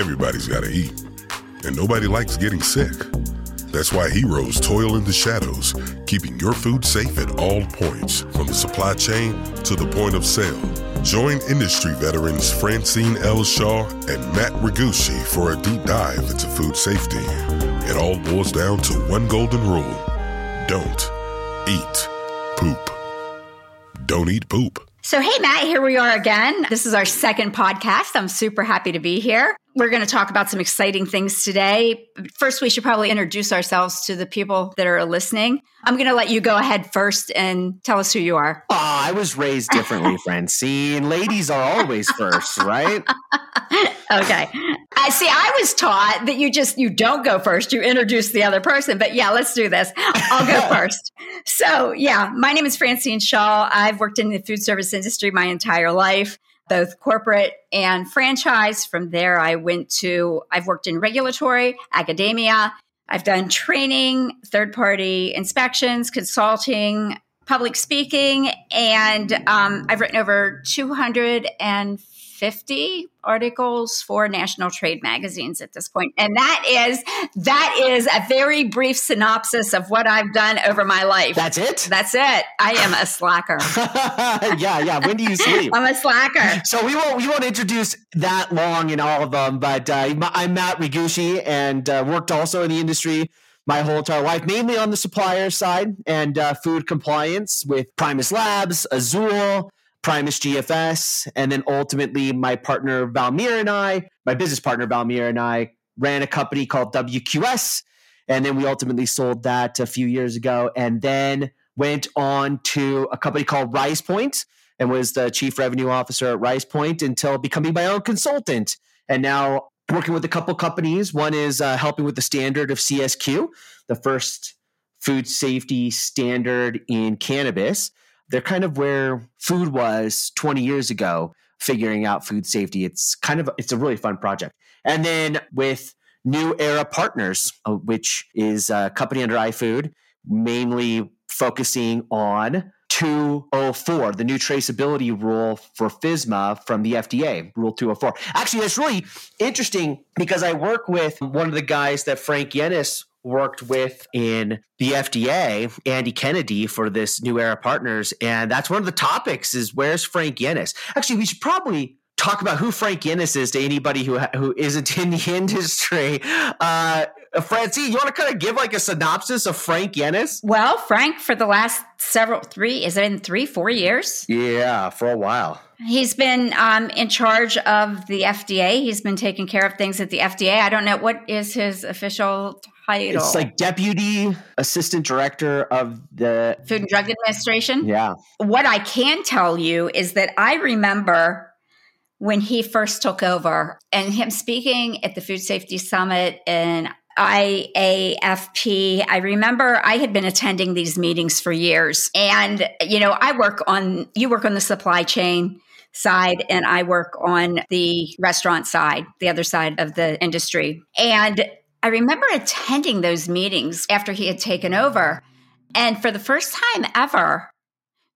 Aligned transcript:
Everybody's 0.00 0.48
got 0.48 0.64
to 0.64 0.70
eat, 0.70 1.04
and 1.64 1.76
nobody 1.76 2.06
likes 2.06 2.38
getting 2.38 2.62
sick. 2.62 2.92
That's 3.70 3.92
why 3.92 4.08
heroes 4.08 4.58
toil 4.58 4.96
in 4.96 5.04
the 5.04 5.12
shadows, 5.12 5.74
keeping 6.06 6.40
your 6.40 6.54
food 6.54 6.86
safe 6.86 7.18
at 7.18 7.38
all 7.38 7.64
points, 7.66 8.22
from 8.32 8.46
the 8.46 8.54
supply 8.54 8.94
chain 8.94 9.32
to 9.64 9.76
the 9.76 9.86
point 9.86 10.14
of 10.14 10.24
sale. 10.24 10.58
Join 11.02 11.38
industry 11.50 11.92
veterans 11.96 12.50
Francine 12.50 13.18
L. 13.18 13.44
Shaw 13.44 13.86
and 14.08 14.24
Matt 14.34 14.52
Regusci 14.62 15.22
for 15.22 15.52
a 15.52 15.56
deep 15.56 15.84
dive 15.84 16.30
into 16.30 16.46
food 16.46 16.78
safety. 16.78 17.24
It 17.86 17.96
all 17.96 18.18
boils 18.20 18.52
down 18.52 18.78
to 18.78 18.94
one 19.10 19.28
golden 19.28 19.60
rule 19.68 20.10
don't 20.66 21.10
eat 21.68 22.08
poop. 22.56 22.90
Don't 24.06 24.30
eat 24.30 24.48
poop. 24.48 24.78
So, 25.02 25.20
hey, 25.20 25.38
Matt, 25.40 25.64
here 25.64 25.82
we 25.82 25.96
are 25.96 26.12
again. 26.12 26.64
This 26.70 26.86
is 26.86 26.94
our 26.94 27.04
second 27.04 27.52
podcast. 27.54 28.14
I'm 28.14 28.28
super 28.28 28.62
happy 28.62 28.92
to 28.92 29.00
be 29.00 29.18
here. 29.18 29.56
We're 29.76 29.88
going 29.88 30.02
to 30.02 30.08
talk 30.08 30.30
about 30.30 30.50
some 30.50 30.58
exciting 30.58 31.06
things 31.06 31.44
today. 31.44 32.08
First, 32.34 32.60
we 32.60 32.68
should 32.68 32.82
probably 32.82 33.08
introduce 33.08 33.52
ourselves 33.52 34.04
to 34.06 34.16
the 34.16 34.26
people 34.26 34.74
that 34.76 34.86
are 34.86 35.04
listening. 35.04 35.62
I'm 35.84 35.94
going 35.94 36.08
to 36.08 36.14
let 36.14 36.28
you 36.28 36.40
go 36.40 36.56
ahead 36.56 36.92
first 36.92 37.30
and 37.36 37.82
tell 37.84 38.00
us 38.00 38.12
who 38.12 38.18
you 38.18 38.36
are. 38.36 38.64
Oh, 38.68 38.76
I 38.76 39.12
was 39.12 39.36
raised 39.36 39.70
differently, 39.70 40.16
Francine. 40.24 41.08
Ladies 41.08 41.50
are 41.50 41.62
always 41.62 42.10
first, 42.10 42.58
right? 42.58 43.02
okay. 44.12 44.50
I 44.96 45.08
see. 45.10 45.28
I 45.30 45.56
was 45.60 45.72
taught 45.74 46.24
that 46.26 46.36
you 46.36 46.50
just 46.50 46.76
you 46.76 46.90
don't 46.90 47.24
go 47.24 47.38
first. 47.38 47.72
You 47.72 47.80
introduce 47.80 48.32
the 48.32 48.42
other 48.42 48.60
person. 48.60 48.98
But 48.98 49.14
yeah, 49.14 49.30
let's 49.30 49.54
do 49.54 49.68
this. 49.68 49.92
I'll 49.96 50.46
go 50.46 50.60
first. 50.74 51.12
So 51.46 51.92
yeah, 51.92 52.32
my 52.36 52.52
name 52.52 52.66
is 52.66 52.76
Francine 52.76 53.20
Shaw. 53.20 53.70
I've 53.72 54.00
worked 54.00 54.18
in 54.18 54.30
the 54.30 54.38
food 54.40 54.62
service 54.62 54.92
industry 54.92 55.30
my 55.30 55.44
entire 55.44 55.92
life 55.92 56.38
both 56.70 56.98
corporate 57.00 57.52
and 57.72 58.10
franchise. 58.10 58.86
From 58.86 59.10
there, 59.10 59.38
I 59.38 59.56
went 59.56 59.90
to, 59.98 60.42
I've 60.50 60.66
worked 60.66 60.86
in 60.86 61.00
regulatory, 61.00 61.76
academia. 61.92 62.72
I've 63.08 63.24
done 63.24 63.48
training, 63.48 64.38
third 64.46 64.72
party 64.72 65.34
inspections, 65.34 66.10
consulting, 66.10 67.18
public 67.44 67.74
speaking, 67.74 68.50
and 68.70 69.32
um, 69.48 69.84
I've 69.88 70.00
written 70.00 70.16
over 70.16 70.62
250 70.64 72.29
articles 73.22 74.00
for 74.00 74.28
national 74.28 74.70
trade 74.70 75.02
magazines 75.02 75.60
at 75.60 75.72
this 75.72 75.88
point. 75.88 76.14
And 76.16 76.36
that 76.36 76.64
is 76.66 77.02
that 77.44 77.78
is 77.82 78.06
a 78.06 78.26
very 78.28 78.64
brief 78.64 78.96
synopsis 78.96 79.74
of 79.74 79.90
what 79.90 80.06
i've 80.06 80.32
done 80.32 80.58
over 80.66 80.84
my 80.84 81.04
life. 81.04 81.36
That's 81.36 81.58
it? 81.58 81.86
That's 81.90 82.14
it. 82.14 82.44
I 82.58 82.72
am 82.78 82.94
a 82.94 83.06
slacker. 83.06 83.58
Yeah 84.58 84.80
yeah. 84.80 85.06
When 85.06 85.16
do 85.16 85.24
you 85.24 85.36
sleep? 85.36 85.72
I'm 85.74 85.92
a 85.92 85.94
slacker. 85.94 86.62
So 86.64 86.84
we 86.84 86.94
won't 86.94 87.18
we 87.18 87.28
won't 87.28 87.44
introduce 87.44 87.96
that 88.14 88.52
long 88.52 88.90
in 88.90 89.00
all 89.00 89.22
of 89.22 89.30
them 89.30 89.58
but 89.58 89.88
uh, 89.90 90.14
i'm 90.34 90.54
matt 90.54 90.78
Regusci 90.78 91.42
and 91.44 91.88
uh, 91.88 92.04
worked 92.06 92.30
also 92.30 92.62
in 92.62 92.70
the 92.70 92.78
industry 92.78 93.30
my 93.66 93.82
whole 93.82 93.98
entire 93.98 94.22
life, 94.22 94.44
mainly 94.46 94.76
on 94.76 94.90
the 94.90 94.96
supplier 94.96 95.50
side 95.50 95.94
and 96.06 96.38
uh, 96.38 96.54
food 96.54 96.86
compliance 96.86 97.64
with 97.64 97.86
Primus 97.94 98.32
Labs, 98.32 98.86
Azzule, 98.90 99.70
Primus 100.02 100.38
GFS, 100.38 101.28
and 101.36 101.52
then 101.52 101.62
ultimately 101.66 102.32
my 102.32 102.56
partner 102.56 103.06
Valmir 103.06 103.60
and 103.60 103.68
I, 103.68 104.08
my 104.24 104.34
business 104.34 104.60
partner 104.60 104.86
Valmir 104.86 105.28
and 105.28 105.38
I, 105.38 105.72
ran 105.98 106.22
a 106.22 106.26
company 106.26 106.64
called 106.64 106.94
WQS, 106.94 107.82
and 108.28 108.44
then 108.44 108.56
we 108.56 108.66
ultimately 108.66 109.06
sold 109.06 109.42
that 109.42 109.78
a 109.78 109.86
few 109.86 110.06
years 110.06 110.36
ago, 110.36 110.70
and 110.74 111.02
then 111.02 111.50
went 111.76 112.08
on 112.16 112.60
to 112.62 113.08
a 113.12 113.18
company 113.18 113.44
called 113.44 113.72
RizePoint 113.72 114.46
and 114.78 114.90
was 114.90 115.12
the 115.12 115.30
chief 115.30 115.58
revenue 115.58 115.90
officer 115.90 116.28
at 116.28 116.38
RizePoint 116.38 117.02
until 117.02 117.36
becoming 117.36 117.74
my 117.74 117.84
own 117.84 118.00
consultant, 118.00 118.78
and 119.08 119.22
now 119.22 119.68
working 119.92 120.14
with 120.14 120.24
a 120.24 120.28
couple 120.28 120.54
companies. 120.54 121.12
One 121.12 121.34
is 121.34 121.60
uh, 121.60 121.76
helping 121.76 122.06
with 122.06 122.16
the 122.16 122.22
standard 122.22 122.70
of 122.70 122.78
CSQ, 122.78 123.48
the 123.88 123.94
first 123.96 124.54
food 125.00 125.28
safety 125.28 125.90
standard 125.90 126.80
in 126.88 127.16
cannabis 127.16 127.90
they're 128.30 128.40
kind 128.40 128.64
of 128.64 128.78
where 128.78 129.28
food 129.38 129.68
was 129.68 130.32
20 130.36 130.62
years 130.62 130.90
ago 130.90 131.32
figuring 131.58 132.06
out 132.06 132.26
food 132.26 132.46
safety 132.46 132.84
it's 132.84 133.14
kind 133.14 133.40
of 133.40 133.50
it's 133.58 133.72
a 133.72 133.76
really 133.76 133.96
fun 133.96 134.16
project 134.16 134.54
and 134.84 135.04
then 135.04 135.40
with 135.52 135.94
new 136.24 136.54
era 136.58 136.84
partners 136.84 137.52
uh, 137.66 137.72
which 137.72 138.26
is 138.34 138.70
a 138.70 138.90
company 138.94 139.22
under 139.22 139.36
ifood 139.36 139.92
mainly 140.26 141.10
focusing 141.28 142.06
on 142.10 142.72
204, 142.90 144.12
the 144.12 144.24
new 144.24 144.36
traceability 144.36 145.10
rule 145.18 145.56
for 145.56 145.88
FSMA 145.88 146.62
from 146.66 146.82
the 146.82 146.94
FDA, 146.94 147.50
Rule 147.56 147.72
204. 147.72 148.12
Actually, 148.34 148.60
that's 148.60 148.76
really 148.76 149.06
interesting 149.38 150.04
because 150.16 150.42
I 150.42 150.52
work 150.52 150.88
with 150.88 151.20
one 151.22 151.48
of 151.48 151.54
the 151.54 151.62
guys 151.62 152.04
that 152.04 152.18
Frank 152.18 152.50
Yiannis 152.50 153.04
worked 153.22 153.62
with 153.62 154.06
in 154.12 154.60
the 154.78 154.92
FDA, 154.92 155.76
Andy 155.86 156.12
Kennedy, 156.12 156.66
for 156.66 156.90
this 156.90 157.22
New 157.22 157.38
Era 157.38 157.56
Partners. 157.56 158.12
And 158.20 158.50
that's 158.50 158.70
one 158.70 158.80
of 158.80 158.86
the 158.86 158.92
topics 158.92 159.54
is 159.54 159.74
where's 159.74 160.04
Frank 160.04 160.36
Yiannis? 160.36 160.74
Actually, 160.96 161.16
we 161.16 161.26
should 161.26 161.40
probably 161.40 161.96
talk 162.20 162.42
about 162.42 162.58
who 162.58 162.70
Frank 162.70 163.00
Yiannis 163.00 163.34
is 163.34 163.50
to 163.52 163.60
anybody 163.60 164.04
who 164.04 164.18
who 164.18 164.54
isn't 164.56 164.98
in 164.98 165.10
the 165.10 165.24
industry. 165.34 166.20
Uh, 166.60 167.06
Francine, 167.42 167.92
you 167.92 167.96
want 167.96 168.08
to 168.08 168.12
kind 168.12 168.34
of 168.34 168.40
give 168.40 168.56
like 168.56 168.74
a 168.74 168.80
synopsis 168.80 169.46
of 169.46 169.56
Frank 169.56 169.92
Yiannis? 169.92 170.40
Well, 170.42 170.76
Frank, 170.78 171.18
for 171.18 171.34
the 171.34 171.46
last 171.46 171.82
several 171.98 172.40
three, 172.40 172.84
is 172.84 172.96
it 172.96 173.04
in 173.04 173.20
three, 173.20 173.46
four 173.46 173.70
years? 173.70 174.26
Yeah, 174.28 174.90
for 174.90 175.10
a 175.10 175.16
while. 175.16 175.60
He's 175.86 176.12
been 176.12 176.52
um, 176.58 176.90
in 176.90 177.08
charge 177.08 177.56
of 177.58 178.06
the 178.06 178.22
FDA. 178.22 178.80
He's 178.80 179.00
been 179.00 179.16
taking 179.16 179.46
care 179.46 179.64
of 179.64 179.74
things 179.74 180.00
at 180.00 180.10
the 180.10 180.18
FDA. 180.18 180.58
I 180.58 180.68
don't 180.68 180.84
know 180.84 180.98
what 180.98 181.22
is 181.28 181.54
his 181.54 181.84
official 181.84 182.60
title. 182.90 183.22
It's 183.22 183.34
like 183.34 183.56
deputy 183.56 184.36
assistant 184.58 185.06
director 185.06 185.64
of 185.64 186.00
the 186.12 186.56
Food 186.66 186.82
and 186.82 186.88
Drug 186.88 187.10
Administration. 187.10 187.86
Yeah. 187.86 188.14
What 188.38 188.66
I 188.66 188.78
can 188.78 189.22
tell 189.22 189.58
you 189.58 189.90
is 189.94 190.14
that 190.14 190.32
I 190.38 190.56
remember 190.56 191.52
when 192.18 192.40
he 192.40 192.62
first 192.62 193.02
took 193.02 193.22
over 193.22 193.78
and 193.92 194.12
him 194.12 194.30
speaking 194.30 195.02
at 195.04 195.14
the 195.14 195.20
Food 195.20 195.38
Safety 195.38 195.78
Summit 195.78 196.40
in 196.46 196.88
IAFP. 197.18 199.04
I 199.08 199.16
remember 199.18 199.80
I 199.84 199.96
had 199.96 200.12
been 200.12 200.24
attending 200.24 200.74
these 200.74 200.98
meetings 200.98 201.40
for 201.40 201.52
years. 201.52 202.10
And, 202.14 202.68
you 202.82 203.00
know, 203.00 203.16
I 203.18 203.36
work 203.36 203.62
on, 203.66 204.08
you 204.14 204.28
work 204.28 204.44
on 204.44 204.54
the 204.54 204.60
supply 204.60 205.02
chain 205.02 205.60
side 205.92 206.44
and 206.48 206.64
I 206.64 206.82
work 206.82 207.18
on 207.20 207.60
the 207.68 208.14
restaurant 208.18 208.66
side, 208.66 209.04
the 209.18 209.28
other 209.28 209.42
side 209.42 209.80
of 209.80 209.94
the 209.94 210.22
industry. 210.22 210.82
And 210.96 211.44
I 211.82 211.88
remember 211.88 212.26
attending 212.32 213.00
those 213.00 213.28
meetings 213.28 213.86
after 213.90 214.12
he 214.12 214.26
had 214.26 214.38
taken 214.38 214.74
over. 214.74 215.22
And 215.74 216.00
for 216.00 216.10
the 216.10 216.18
first 216.18 216.54
time 216.74 216.86
ever, 216.94 217.50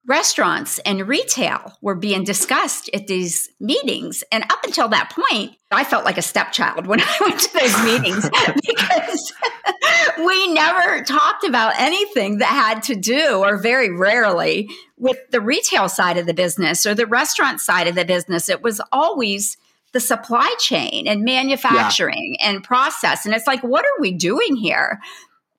restaurants 0.07 0.79
and 0.81 1.09
retail 1.09 1.73
were 1.81 1.95
being 1.95 2.25
discussed 2.25 2.91
at 2.93 3.07
these 3.07 3.49
meetings. 3.59 4.23
And 4.31 4.45
up 4.45 4.63
until 4.65 4.89
that 4.89 5.11
point, 5.11 5.57
I 5.71 5.85
felt 5.85 6.05
like 6.05 6.19
a 6.19 6.23
stepchild 6.23 6.87
when 6.87 7.01
I 7.03 7.17
went 7.21 7.41
to 7.41 7.53
those 7.55 7.85
meetings 7.85 8.29
because 8.67 9.33
we 10.19 10.53
never 10.53 11.03
talked 11.03 11.45
about 11.45 11.75
anything 11.79 12.39
that 12.39 12.49
had 12.49 12.83
to 12.85 12.95
do, 12.95 13.37
or 13.37 13.57
very 13.57 13.91
rarely, 13.91 14.69
with 14.99 15.19
the 15.31 15.41
retail 15.41 15.89
side 15.89 16.19
of 16.19 16.27
the 16.27 16.35
business 16.35 16.85
or 16.85 16.95
the 16.95 17.07
restaurant 17.07 17.61
side 17.61 17.89
of 17.89 17.95
the 17.95 18.05
business. 18.05 18.49
It 18.49 18.63
was 18.63 18.81
always 18.93 19.57
the 19.95 20.01
supply 20.01 20.55
chain 20.59 21.09
and 21.09 21.23
manufacturing 21.23 22.37
yeah. 22.39 22.51
and 22.51 22.63
process. 22.63 23.25
And 23.25 23.35
it's 23.35 23.47
like, 23.47 23.63
what 23.63 23.85
are 23.87 24.01
we 24.01 24.13
doing 24.13 24.57
here? 24.57 25.01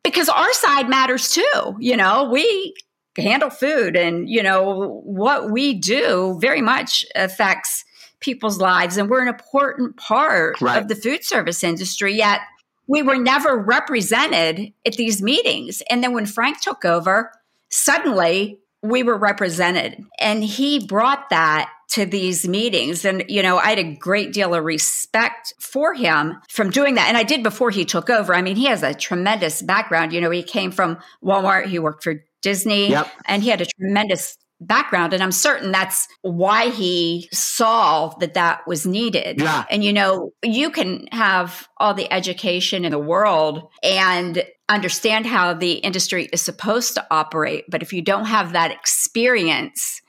Because 0.03 0.29
our 0.29 0.53
side 0.53 0.87
matters 0.87 1.31
too. 1.31 1.75
You 1.79 1.97
know, 1.97 2.29
we 2.29 2.75
handle 3.17 3.49
food 3.49 3.95
and 3.95 4.29
you 4.29 4.43
know 4.43 5.01
what 5.05 5.49
we 5.49 5.73
do 5.73 6.37
very 6.41 6.61
much 6.61 7.05
affects 7.15 7.85
people's 8.19 8.59
lives 8.59 8.97
and 8.97 9.09
we're 9.09 9.21
an 9.21 9.27
important 9.29 9.95
part 9.95 10.59
right. 10.59 10.81
of 10.81 10.89
the 10.89 10.95
food 10.95 11.23
service 11.23 11.63
industry 11.63 12.13
yet 12.13 12.41
we 12.87 13.01
were 13.01 13.17
never 13.17 13.57
represented 13.57 14.73
at 14.85 14.93
these 14.93 15.21
meetings 15.21 15.81
and 15.89 16.03
then 16.03 16.11
when 16.11 16.25
frank 16.25 16.59
took 16.59 16.83
over 16.83 17.31
suddenly 17.69 18.59
we 18.83 19.03
were 19.03 19.17
represented. 19.17 20.03
And 20.19 20.43
he 20.43 20.85
brought 20.85 21.29
that 21.29 21.71
to 21.89 22.05
these 22.05 22.47
meetings. 22.47 23.05
And 23.05 23.23
you 23.27 23.41
know 23.41 23.57
i 23.57 23.69
had 23.69 23.79
a 23.79 23.95
great 23.95 24.33
deal 24.33 24.53
of 24.53 24.63
respect 24.63 25.53
for 25.59 25.93
him 25.93 26.37
from 26.49 26.69
doing 26.69 26.95
that. 26.95 27.07
And 27.07 27.17
i 27.17 27.23
did 27.23 27.43
before 27.43 27.71
he 27.71 27.85
took 27.85 28.09
over. 28.09 28.33
I 28.33 28.41
mean 28.41 28.55
he 28.55 28.65
has 28.65 28.83
a 28.83 28.93
tremendous 28.93 29.61
background. 29.61 30.13
You 30.13 30.21
know 30.21 30.31
he 30.31 30.43
came 30.43 30.71
from 30.71 30.97
walmart. 31.23 31.65
He 31.65 31.79
worked 31.79 32.03
for 32.03 32.23
Disney. 32.41 32.89
Yep. 32.89 33.09
And 33.25 33.43
he 33.43 33.49
had 33.49 33.61
a 33.61 33.65
tremendous 33.65 34.37
background. 34.61 35.13
And 35.13 35.21
i'm 35.21 35.31
certain 35.31 35.71
that's 35.71 36.07
why 36.21 36.69
he 36.69 37.29
saw 37.31 38.09
that 38.19 38.33
that 38.33 38.65
was 38.67 38.85
needed. 38.85 39.39
Yeah. 39.39 39.65
and 39.69 39.83
you 39.83 39.93
know 39.93 40.31
you 40.43 40.71
can 40.71 41.07
have 41.11 41.67
all 41.77 41.93
the 41.93 42.11
education 42.11 42.83
in 42.83 42.91
the 42.91 42.99
world 42.99 43.69
and 43.83 44.43
understand 44.69 45.25
how 45.25 45.53
the 45.53 45.73
industry 45.73 46.27
is 46.33 46.41
supposed 46.41 46.95
to 46.95 47.05
operate 47.11 47.65
but 47.69 47.83
if 47.83 47.93
you 47.93 48.01
don't 48.01 48.25
have 48.25 48.53
that 48.53 48.71
experience 48.71 50.01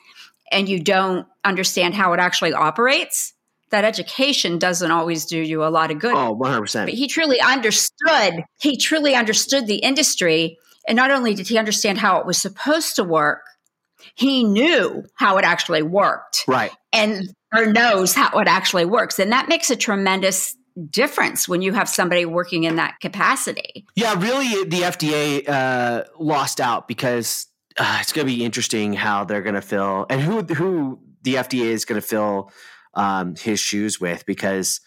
and 0.50 0.69
you 0.69 0.81
don't 0.81 1.26
understand 1.44 1.94
how 1.94 2.12
it 2.12 2.20
actually 2.20 2.53
operates 2.53 3.35
that 3.70 3.85
education 3.85 4.58
doesn't 4.58 4.91
always 4.91 5.26
do 5.26 5.38
you 5.38 5.64
a 5.64 5.67
lot 5.67 5.91
of 5.91 5.99
good. 5.99 6.14
Oh, 6.14 6.37
100%. 6.37 6.87
But 6.87 6.94
he 6.94 7.08
truly 7.08 7.41
understood, 7.41 8.44
he 8.61 8.76
truly 8.76 9.14
understood 9.14 9.67
the 9.67 9.76
industry. 9.76 10.59
And 10.88 10.97
not 10.97 11.11
only 11.11 11.35
did 11.35 11.49
he 11.49 11.59
understand 11.59 11.99
how 11.99 12.20
it 12.20 12.26
was 12.26 12.38
supposed 12.38 12.97
to 12.97 13.05
work, 13.05 13.43
he 14.14 14.44
knew 14.44 15.05
how 15.14 15.37
it 15.38 15.44
actually 15.44 15.82
worked. 15.82 16.44
Right. 16.47 16.70
And 16.93 17.35
or 17.55 17.67
knows 17.67 18.14
how 18.14 18.38
it 18.38 18.49
actually 18.49 18.85
works. 18.85 19.19
And 19.19 19.32
that 19.32 19.49
makes 19.49 19.70
a 19.70 19.76
tremendous 19.76 20.56
difference 20.90 21.49
when 21.49 21.62
you 21.62 21.73
have 21.73 21.88
somebody 21.88 22.25
working 22.25 22.64
in 22.64 22.76
that 22.76 23.00
capacity. 23.00 23.87
Yeah, 23.94 24.14
really, 24.20 24.64
the 24.64 24.81
FDA 24.81 25.49
uh, 25.49 26.05
lost 26.19 26.61
out 26.61 26.87
because 26.88 27.46
uh, 27.78 27.99
it's 28.00 28.12
going 28.12 28.26
to 28.26 28.32
be 28.32 28.44
interesting 28.44 28.93
how 28.93 29.25
they're 29.25 29.43
going 29.43 29.55
to 29.55 29.62
fill 29.62 30.06
and 30.11 30.20
who 30.20 30.43
who 30.43 30.99
the 31.23 31.34
FDA 31.34 31.67
is 31.67 31.84
going 31.84 32.00
to 32.00 32.06
fill 32.06 32.50
um, 32.94 33.34
his 33.37 33.61
shoes 33.61 34.00
with 34.00 34.25
because 34.26 34.81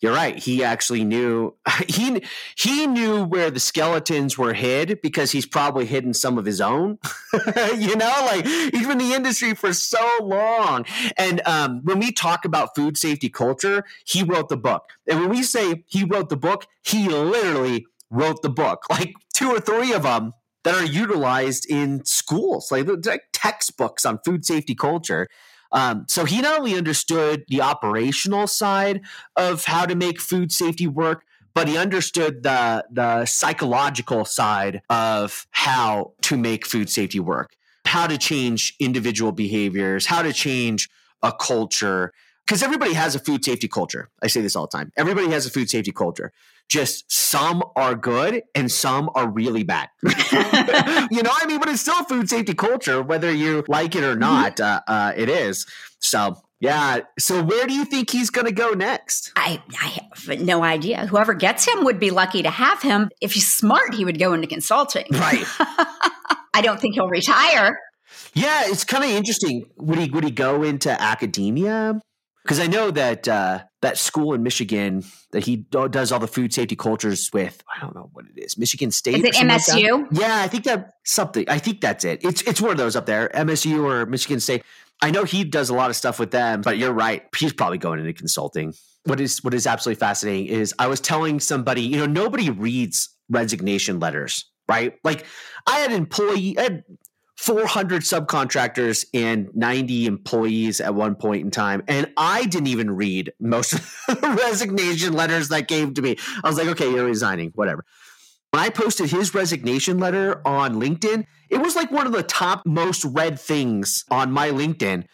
you're 0.00 0.12
right. 0.12 0.38
He 0.38 0.62
actually 0.62 1.04
knew 1.04 1.54
he 1.88 2.22
he 2.56 2.86
knew 2.86 3.24
where 3.24 3.50
the 3.50 3.60
skeletons 3.60 4.36
were 4.36 4.52
hid 4.52 5.00
because 5.02 5.30
he's 5.30 5.46
probably 5.46 5.86
hidden 5.86 6.12
some 6.12 6.38
of 6.38 6.44
his 6.44 6.60
own. 6.60 6.98
you 7.76 7.96
know, 7.96 8.26
like 8.26 8.46
he's 8.46 8.86
been 8.86 8.92
in 8.92 9.08
the 9.08 9.14
industry 9.14 9.54
for 9.54 9.72
so 9.72 10.18
long. 10.22 10.84
And 11.16 11.40
um, 11.46 11.80
when 11.84 11.98
we 11.98 12.12
talk 12.12 12.44
about 12.44 12.74
food 12.74 12.96
safety 12.98 13.28
culture, 13.28 13.84
he 14.04 14.22
wrote 14.22 14.48
the 14.48 14.56
book. 14.56 14.84
And 15.08 15.20
when 15.20 15.30
we 15.30 15.42
say 15.42 15.84
he 15.86 16.04
wrote 16.04 16.28
the 16.28 16.36
book, 16.36 16.66
he 16.82 17.08
literally 17.08 17.86
wrote 18.10 18.42
the 18.42 18.50
book, 18.50 18.84
like 18.90 19.14
two 19.32 19.50
or 19.50 19.60
three 19.60 19.92
of 19.92 20.02
them 20.02 20.32
that 20.64 20.74
are 20.74 20.84
utilized 20.84 21.64
in 21.70 22.04
schools, 22.04 22.72
like, 22.72 22.86
like 23.06 23.22
textbooks 23.32 24.04
on 24.04 24.18
food 24.24 24.44
safety 24.44 24.74
culture. 24.74 25.28
Um, 25.72 26.06
so 26.08 26.24
he 26.24 26.40
not 26.40 26.58
only 26.58 26.76
understood 26.76 27.44
the 27.48 27.60
operational 27.60 28.46
side 28.46 29.02
of 29.36 29.64
how 29.64 29.86
to 29.86 29.94
make 29.94 30.20
food 30.20 30.52
safety 30.52 30.86
work, 30.86 31.24
but 31.54 31.68
he 31.68 31.78
understood 31.78 32.42
the 32.42 32.84
the 32.90 33.24
psychological 33.24 34.24
side 34.24 34.82
of 34.90 35.46
how 35.52 36.12
to 36.22 36.36
make 36.36 36.66
food 36.66 36.90
safety 36.90 37.18
work, 37.18 37.56
how 37.86 38.06
to 38.06 38.18
change 38.18 38.74
individual 38.78 39.32
behaviors, 39.32 40.06
how 40.06 40.22
to 40.22 40.32
change 40.32 40.90
a 41.22 41.32
culture. 41.32 42.12
Because 42.46 42.62
everybody 42.62 42.92
has 42.92 43.16
a 43.16 43.18
food 43.18 43.44
safety 43.44 43.66
culture. 43.66 44.08
I 44.22 44.28
say 44.28 44.40
this 44.40 44.54
all 44.54 44.68
the 44.68 44.76
time. 44.76 44.92
Everybody 44.96 45.30
has 45.30 45.46
a 45.46 45.50
food 45.50 45.68
safety 45.68 45.90
culture. 45.90 46.30
Just 46.68 47.10
some 47.12 47.62
are 47.76 47.94
good 47.94 48.42
and 48.54 48.70
some 48.70 49.10
are 49.14 49.28
really 49.28 49.62
bad. 49.62 49.88
you 50.02 51.22
know, 51.22 51.30
I 51.32 51.44
mean, 51.46 51.60
but 51.60 51.68
it's 51.68 51.80
still 51.80 52.04
food 52.04 52.28
safety 52.28 52.54
culture, 52.54 53.02
whether 53.02 53.32
you 53.32 53.64
like 53.68 53.94
it 53.94 54.04
or 54.04 54.16
not. 54.16 54.60
Uh, 54.60 54.80
uh, 54.88 55.12
it 55.16 55.28
is. 55.28 55.66
So 56.00 56.36
yeah. 56.60 57.00
So 57.18 57.42
where 57.42 57.66
do 57.66 57.74
you 57.74 57.84
think 57.84 58.10
he's 58.10 58.30
going 58.30 58.46
to 58.46 58.52
go 58.52 58.70
next? 58.70 59.32
I, 59.36 59.62
I 59.80 60.00
have 60.14 60.40
no 60.40 60.62
idea. 60.62 61.06
Whoever 61.06 61.34
gets 61.34 61.66
him 61.66 61.84
would 61.84 62.00
be 62.00 62.10
lucky 62.10 62.42
to 62.42 62.50
have 62.50 62.80
him. 62.82 63.10
If 63.20 63.32
he's 63.32 63.52
smart, 63.52 63.94
he 63.94 64.04
would 64.04 64.18
go 64.18 64.32
into 64.32 64.46
consulting. 64.46 65.06
Right. 65.10 65.44
I 65.58 66.62
don't 66.62 66.80
think 66.80 66.94
he'll 66.94 67.08
retire. 67.08 67.78
Yeah, 68.32 68.62
it's 68.66 68.84
kind 68.84 69.04
of 69.04 69.10
interesting. 69.10 69.66
Would 69.76 69.98
he 69.98 70.10
would 70.10 70.24
he 70.24 70.30
go 70.30 70.62
into 70.62 70.90
academia? 70.90 72.00
Because 72.46 72.60
I 72.60 72.68
know 72.68 72.92
that 72.92 73.26
uh, 73.26 73.64
that 73.82 73.98
school 73.98 74.32
in 74.32 74.44
Michigan 74.44 75.02
that 75.32 75.44
he 75.44 75.56
does 75.56 76.12
all 76.12 76.20
the 76.20 76.28
food 76.28 76.54
safety 76.54 76.76
cultures 76.76 77.28
with. 77.32 77.60
I 77.74 77.80
don't 77.80 77.92
know 77.92 78.08
what 78.12 78.24
it 78.26 78.40
is. 78.40 78.56
Michigan 78.56 78.92
State. 78.92 79.16
Is 79.16 79.24
it 79.24 79.34
something 79.34 79.48
like? 79.48 79.62
MSU? 79.62 80.06
yeah, 80.12 80.42
I 80.42 80.46
think 80.46 80.62
that 80.64 80.92
something. 81.04 81.44
I 81.48 81.58
think 81.58 81.80
that's 81.80 82.04
it. 82.04 82.24
It's 82.24 82.42
it's 82.42 82.60
one 82.60 82.70
of 82.70 82.76
those 82.76 82.94
up 82.94 83.06
there, 83.06 83.28
MSU 83.34 83.82
or 83.84 84.06
Michigan 84.06 84.38
State. 84.38 84.62
I 85.02 85.10
know 85.10 85.24
he 85.24 85.42
does 85.42 85.70
a 85.70 85.74
lot 85.74 85.90
of 85.90 85.96
stuff 85.96 86.20
with 86.20 86.30
them, 86.30 86.60
but 86.60 86.78
you're 86.78 86.92
right. 86.92 87.24
He's 87.36 87.52
probably 87.52 87.78
going 87.78 87.98
into 87.98 88.12
consulting. 88.12 88.74
What 89.06 89.20
is 89.20 89.42
what 89.42 89.52
is 89.52 89.66
absolutely 89.66 89.98
fascinating 89.98 90.46
is 90.46 90.72
I 90.78 90.86
was 90.86 91.00
telling 91.00 91.40
somebody, 91.40 91.82
you 91.82 91.96
know, 91.96 92.06
nobody 92.06 92.50
reads 92.50 93.08
resignation 93.28 93.98
letters, 93.98 94.44
right? 94.68 94.94
Like 95.02 95.26
I 95.66 95.78
had 95.78 95.90
employee, 95.90 96.56
I 96.58 96.62
had 96.62 96.84
400 97.36 98.02
subcontractors 98.02 99.04
and 99.12 99.54
90 99.54 100.06
employees 100.06 100.80
at 100.80 100.94
one 100.94 101.14
point 101.14 101.44
in 101.44 101.50
time, 101.50 101.82
and 101.86 102.10
I 102.16 102.46
didn't 102.46 102.68
even 102.68 102.90
read 102.90 103.32
most 103.38 103.74
of 103.74 103.80
the 104.20 104.30
resignation 104.30 105.12
letters 105.12 105.48
that 105.48 105.68
came 105.68 105.92
to 105.94 106.02
me. 106.02 106.16
I 106.42 106.48
was 106.48 106.56
like, 106.56 106.68
okay, 106.68 106.90
you're 106.90 107.04
resigning, 107.04 107.50
whatever. 107.54 107.84
When 108.52 108.62
I 108.62 108.70
posted 108.70 109.10
his 109.10 109.34
resignation 109.34 109.98
letter 109.98 110.40
on 110.46 110.76
LinkedIn, 110.76 111.26
it 111.50 111.58
was 111.58 111.76
like 111.76 111.90
one 111.90 112.06
of 112.06 112.12
the 112.12 112.22
top 112.22 112.64
most 112.64 113.04
read 113.04 113.38
things 113.38 114.04
on 114.10 114.32
my 114.32 114.48
LinkedIn. 114.48 115.04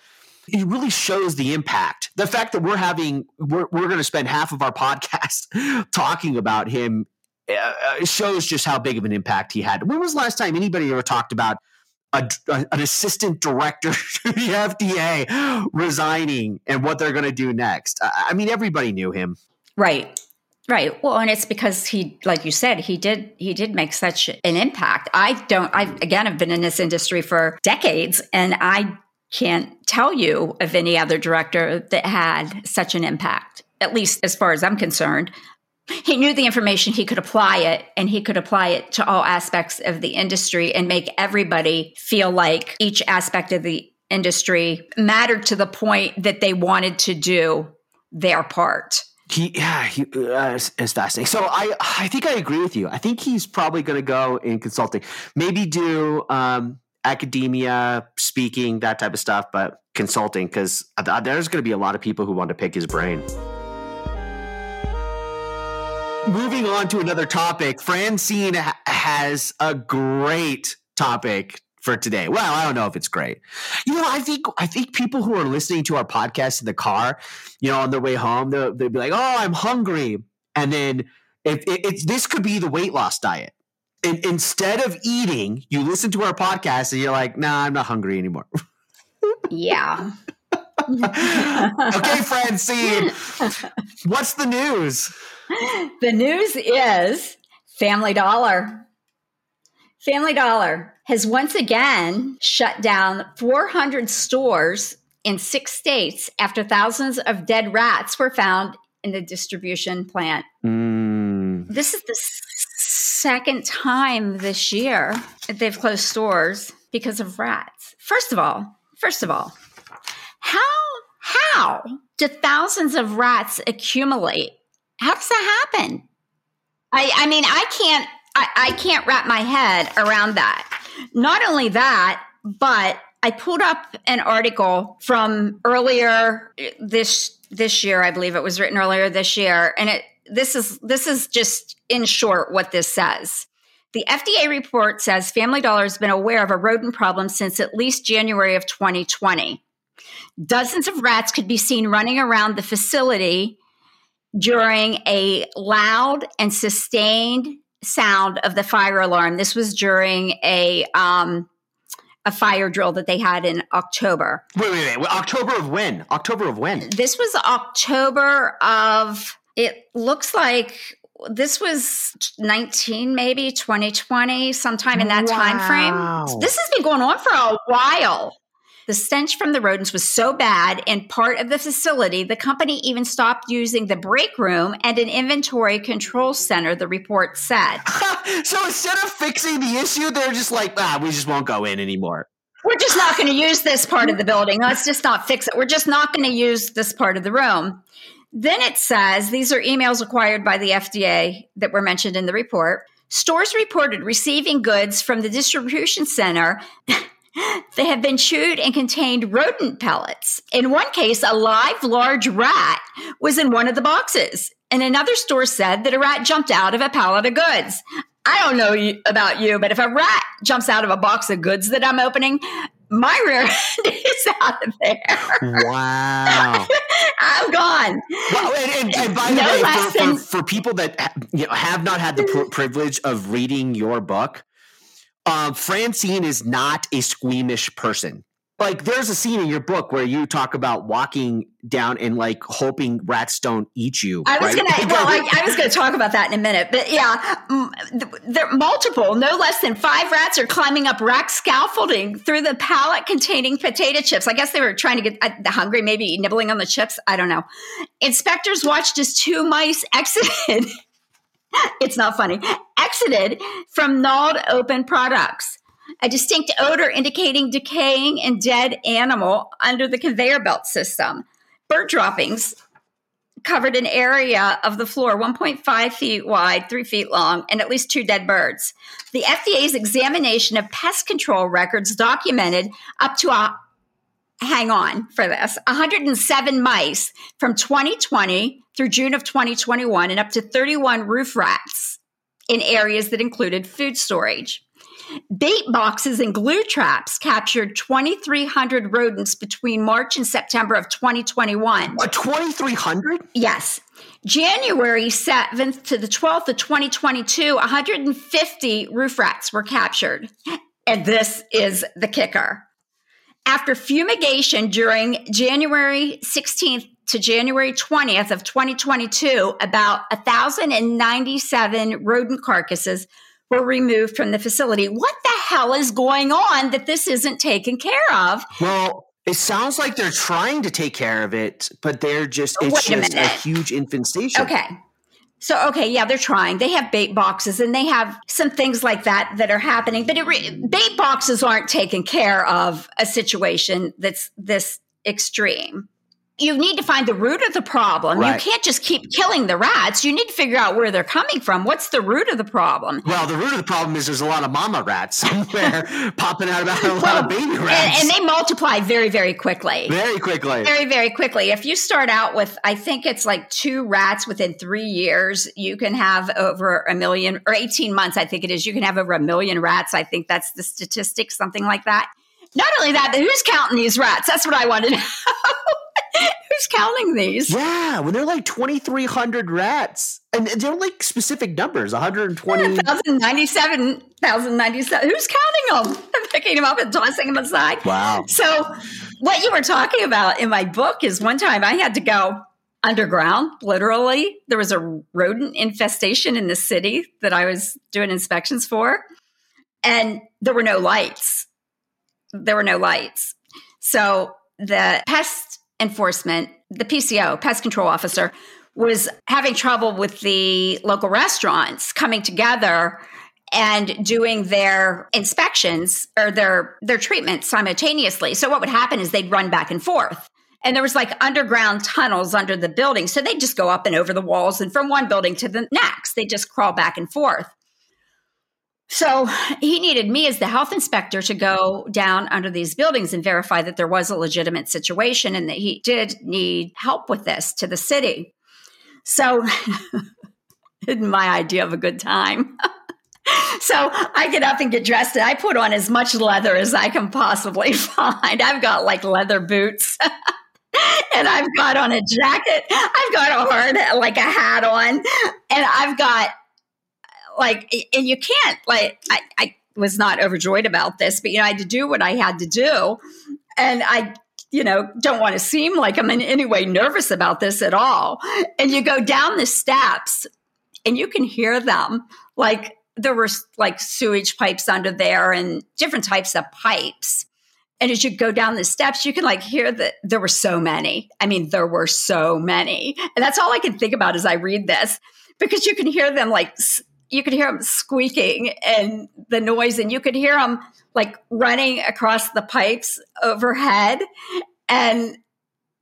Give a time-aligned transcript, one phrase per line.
[0.48, 2.10] It really shows the impact.
[2.14, 6.36] The fact that we're having, we're, we're going to spend half of our podcast talking
[6.36, 7.06] about him
[7.48, 9.88] uh, shows just how big of an impact he had.
[9.88, 11.56] When was the last time anybody ever talked about
[12.12, 13.92] a, a- an assistant director
[14.24, 17.98] to the FDA resigning and what they're going to do next?
[18.02, 19.36] I, I mean, everybody knew him.
[19.76, 20.18] Right.
[20.68, 21.02] Right.
[21.02, 24.56] Well, and it's because he, like you said, he did he did make such an
[24.56, 25.08] impact.
[25.12, 25.74] I don't.
[25.74, 28.96] I again I've been in this industry for decades, and I
[29.32, 33.64] can't tell you of any other director that had such an impact.
[33.80, 35.32] At least as far as I'm concerned,
[36.04, 36.92] he knew the information.
[36.92, 40.74] He could apply it, and he could apply it to all aspects of the industry
[40.74, 46.40] and make everybody feel like each aspect of the industry mattered to the point that
[46.40, 47.68] they wanted to do
[48.12, 49.02] their part.
[49.30, 51.26] He, yeah, he uh, is, fascinating.
[51.26, 52.88] So I, I think I agree with you.
[52.88, 55.02] I think he's probably going to go in consulting,
[55.34, 60.84] maybe do um, academia, speaking, that type of stuff, but consulting because
[61.22, 63.22] there's going to be a lot of people who want to pick his brain.
[66.28, 72.28] Moving on to another topic, Francine ha- has a great topic for today.
[72.28, 73.40] Well, I don't know if it's great.
[73.86, 76.74] You know, I think I think people who are listening to our podcast in the
[76.74, 77.18] car,
[77.60, 80.18] you know, on their way home, they'll, they'll be like, "Oh, I'm hungry,"
[80.54, 81.04] and then
[81.44, 83.52] if it's this could be the weight loss diet.
[84.04, 87.86] And instead of eating, you listen to our podcast and you're like, "Nah, I'm not
[87.86, 88.46] hungry anymore."
[89.50, 90.12] Yeah.
[91.96, 93.10] okay, Francine,
[94.06, 95.14] what's the news?
[96.00, 97.36] The news is
[97.78, 98.86] Family Dollar.
[100.00, 107.46] Family Dollar has once again shut down 400 stores in six states after thousands of
[107.46, 110.44] dead rats were found in the distribution plant.
[110.64, 112.14] Mm, This is the
[112.76, 115.14] second time this year
[115.46, 117.94] that they've closed stores because of rats.
[117.98, 119.61] First of all, first of all, how
[121.52, 121.82] how
[122.18, 124.52] do thousands of rats accumulate?
[125.00, 126.08] How does that happen?
[126.92, 130.68] I I mean, I can't I, I can't wrap my head around that.
[131.14, 138.02] Not only that, but I pulled up an article from earlier eh, this this year,
[138.02, 141.76] I believe it was written earlier this year, and it this is this is just
[141.88, 143.46] in short what this says.
[143.92, 147.74] The FDA report says Family Dollar has been aware of a rodent problem since at
[147.74, 149.62] least January of 2020.
[150.44, 153.58] Dozens of rats could be seen running around the facility
[154.38, 159.36] during a loud and sustained sound of the fire alarm.
[159.36, 161.48] This was during a um,
[162.24, 164.44] a fire drill that they had in October.
[164.56, 165.10] Wait, wait, wait.
[165.10, 166.06] October of when?
[166.10, 166.88] October of when?
[166.90, 169.36] This was October of.
[169.56, 170.78] It looks like
[171.30, 175.36] this was 19 maybe 2020 sometime in that Wow.
[175.36, 175.58] time
[176.26, 178.36] frame this has been going on for a while
[178.86, 182.80] the stench from the rodents was so bad in part of the facility the company
[182.84, 187.78] even stopped using the break room and an inventory control center the report said
[188.44, 191.80] so instead of fixing the issue, they're just like, ah, we just won't go in
[191.80, 192.28] anymore.
[192.64, 194.60] we're just not going to use this part of the building.
[194.60, 195.56] Let's just not fix it.
[195.56, 197.82] We're just not going to use this part of the room.
[198.32, 202.32] Then it says these are emails acquired by the FDA that were mentioned in the
[202.32, 202.84] report.
[203.08, 206.60] Stores reported receiving goods from the distribution center
[207.34, 210.40] that have been chewed and contained rodent pellets.
[210.52, 212.80] In one case, a live large rat
[213.20, 214.52] was in one of the boxes.
[214.70, 217.82] And another store said that a rat jumped out of a pallet of goods.
[218.24, 221.40] I don't know about you, but if a rat jumps out of a box of
[221.40, 222.38] goods that I'm opening,
[222.88, 223.40] my rear
[223.84, 225.02] end is out of there.
[225.42, 226.66] Wow.
[227.20, 228.02] I'm gone.
[228.32, 231.52] Well, and, and, and by the No way, for, for, for people that you know,
[231.52, 234.44] have not had the pr- privilege of reading your book,
[235.26, 238.24] um, Francine is not a squeamish person.
[238.58, 242.44] Like, there's a scene in your book where you talk about walking down and like
[242.44, 244.22] hoping rats don't eat you.
[244.26, 244.56] I was right?
[244.56, 244.92] gonna.
[244.92, 247.36] Well, I, I was gonna talk about that in a minute, but yeah,
[247.90, 249.16] th- there are multiple.
[249.16, 254.00] No less than five rats are climbing up rack scaffolding through the pallet containing potato
[254.00, 254.28] chips.
[254.28, 257.00] I guess they were trying to get uh, hungry, maybe nibbling on the chips.
[257.08, 257.42] I don't know.
[258.00, 260.66] Inspectors watched as two mice exited.
[261.80, 262.40] it's not funny.
[262.78, 265.58] Exited from gnawed open products.
[266.02, 271.24] A distinct odor indicating decaying and dead animal under the conveyor belt system.
[271.68, 272.54] Bird droppings
[273.44, 277.90] covered an area of the floor 1.5 feet wide, three feet long, and at least
[277.90, 278.72] two dead birds.
[279.12, 283.58] The FDA's examination of pest control records documented up to a
[284.42, 290.42] hang on for this 107 mice from 2020 through June of 2021 and up to
[290.42, 291.98] 31 roof rats
[292.48, 294.64] in areas that included food storage.
[295.36, 301.96] Bait boxes and glue traps captured 2,300 rodents between March and September of 2021.
[302.02, 303.20] a 2300?
[303.34, 303.80] Yes.
[304.24, 310.30] January 7th to the 12th of 2022, 150 roof rats were captured.
[310.86, 312.64] And this is the kicker.
[313.46, 323.06] After fumigation during January 16th to January 20th of 2022, about 1,097 rodent carcasses
[323.50, 324.86] were removed from the facility.
[324.86, 328.42] What the hell is going on that this isn't taken care of?
[328.60, 332.88] Well, it sounds like they're trying to take care of it, but they're just, it's
[332.88, 334.42] Wait a just a huge infestation.
[334.42, 334.64] Okay.
[335.42, 336.58] So, okay, yeah, they're trying.
[336.58, 340.16] They have bait boxes and they have some things like that that are happening, but
[340.24, 345.88] re- bait boxes aren't taking care of a situation that's this extreme.
[346.38, 348.18] You need to find the root of the problem.
[348.18, 348.34] Right.
[348.34, 350.04] You can't just keep killing the rats.
[350.04, 351.64] You need to figure out where they're coming from.
[351.64, 353.02] What's the root of the problem?
[353.06, 355.82] Well, the root of the problem is there's a lot of mama rats somewhere
[356.16, 359.88] popping out about a lot of baby and, rats and they multiply very, very quickly.
[359.88, 360.64] very quickly.
[360.64, 364.54] very very quickly if you start out with i think it's like two rats within
[364.54, 368.66] three years you can have over a million or 18 months i think it is
[368.66, 372.10] you can have over a million rats i think that's the statistic something like that
[372.54, 375.02] not only that but who's counting these rats that's what i want to know
[376.18, 382.62] who's counting these Yeah, when they're like 2,300 rats, and they're like specific numbers 120.
[382.62, 388.24] 1097 1097 who's counting them I'm picking them up and tossing them aside Wow.
[388.26, 388.64] So,
[389.20, 392.40] what you were talking about in my book is one time I had to go
[392.82, 394.38] underground, literally.
[394.48, 399.04] There was a rodent infestation in the city that I was doing inspections for,
[399.84, 401.46] and there were no lights.
[402.32, 403.34] There were no lights.
[403.80, 405.51] So, the pest
[405.82, 408.32] enforcement, the PCO, pest control officer,
[408.74, 412.98] was having trouble with the local restaurants coming together
[413.52, 418.32] and doing their inspections or their their treatment simultaneously.
[418.34, 420.28] So what would happen is they'd run back and forth.
[420.64, 423.08] And there was like underground tunnels under the building.
[423.08, 425.68] So they'd just go up and over the walls and from one building to the
[425.72, 426.14] next.
[426.14, 427.46] They just crawl back and forth.
[428.92, 429.26] So
[429.62, 433.62] he needed me as the health inspector to go down under these buildings and verify
[433.62, 437.66] that there was a legitimate situation and that he did need help with this to
[437.66, 438.34] the city.
[439.04, 439.46] So
[440.98, 442.58] my idea of a good time.
[443.60, 446.74] So I get up and get dressed and I put on as much leather as
[446.74, 448.42] I can possibly find.
[448.42, 449.96] I've got like leather boots.
[451.14, 452.64] and I've got on a jacket.
[452.68, 455.04] I've got a hard, like a hat on, and
[455.50, 456.30] I've got
[457.38, 461.44] like, and you can't like, I, I was not overjoyed about this, but you know,
[461.44, 462.98] I had to do what I had to do,
[463.56, 464.14] and I,
[464.50, 467.72] you know, don't want to seem like I'm in any way nervous about this at
[467.72, 468.20] all.
[468.58, 470.26] And you go down the steps,
[470.84, 476.04] and you can hear them like there were like sewage pipes under there and different
[476.04, 477.24] types of pipes
[477.82, 480.60] and as you go down the steps, you can like hear that there were so
[480.60, 481.10] many.
[481.18, 482.94] I mean, there were so many.
[483.16, 485.00] And that's all I can think about as I read this
[485.40, 486.54] because you can hear them like,
[487.12, 490.58] you could hear them squeaking and the noise, and you could hear them
[490.94, 494.00] like running across the pipes overhead.
[494.68, 495.16] And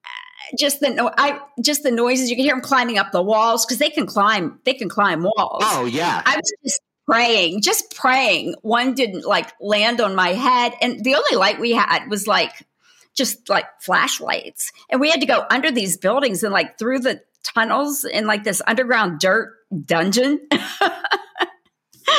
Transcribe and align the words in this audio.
uh, 0.04 0.56
just 0.58 0.80
the 0.80 0.90
no, 0.90 1.10
I 1.16 1.40
just 1.62 1.82
the 1.82 1.90
noises 1.90 2.30
you 2.30 2.36
can 2.36 2.44
hear 2.44 2.54
them 2.54 2.62
climbing 2.62 2.98
up 2.98 3.12
the 3.12 3.22
walls 3.22 3.64
because 3.64 3.78
they 3.78 3.90
can 3.90 4.06
climb 4.06 4.60
they 4.64 4.74
can 4.74 4.88
climb 4.88 5.22
walls. 5.22 5.62
Oh 5.66 5.86
yeah, 5.86 6.22
I 6.26 6.36
was 6.36 6.52
just 6.64 6.80
praying, 7.10 7.60
just 7.60 7.94
praying. 7.94 8.54
One 8.62 8.94
didn't 8.94 9.24
like 9.24 9.52
land 9.60 10.00
on 10.00 10.14
my 10.14 10.28
head. 10.28 10.74
And 10.80 11.02
the 11.02 11.16
only 11.16 11.36
light 11.36 11.58
we 11.58 11.72
had 11.72 12.06
was 12.08 12.28
like 12.28 12.52
just 13.14 13.48
like 13.48 13.66
flashlights. 13.80 14.72
And 14.90 15.00
we 15.00 15.10
had 15.10 15.20
to 15.20 15.26
go 15.26 15.44
under 15.50 15.72
these 15.72 15.96
buildings 15.96 16.44
and 16.44 16.52
like 16.52 16.78
through 16.78 17.00
the 17.00 17.20
tunnels 17.42 18.04
in 18.04 18.26
like 18.26 18.44
this 18.44 18.62
underground 18.66 19.18
dirt 19.18 19.52
dungeon. 19.84 20.40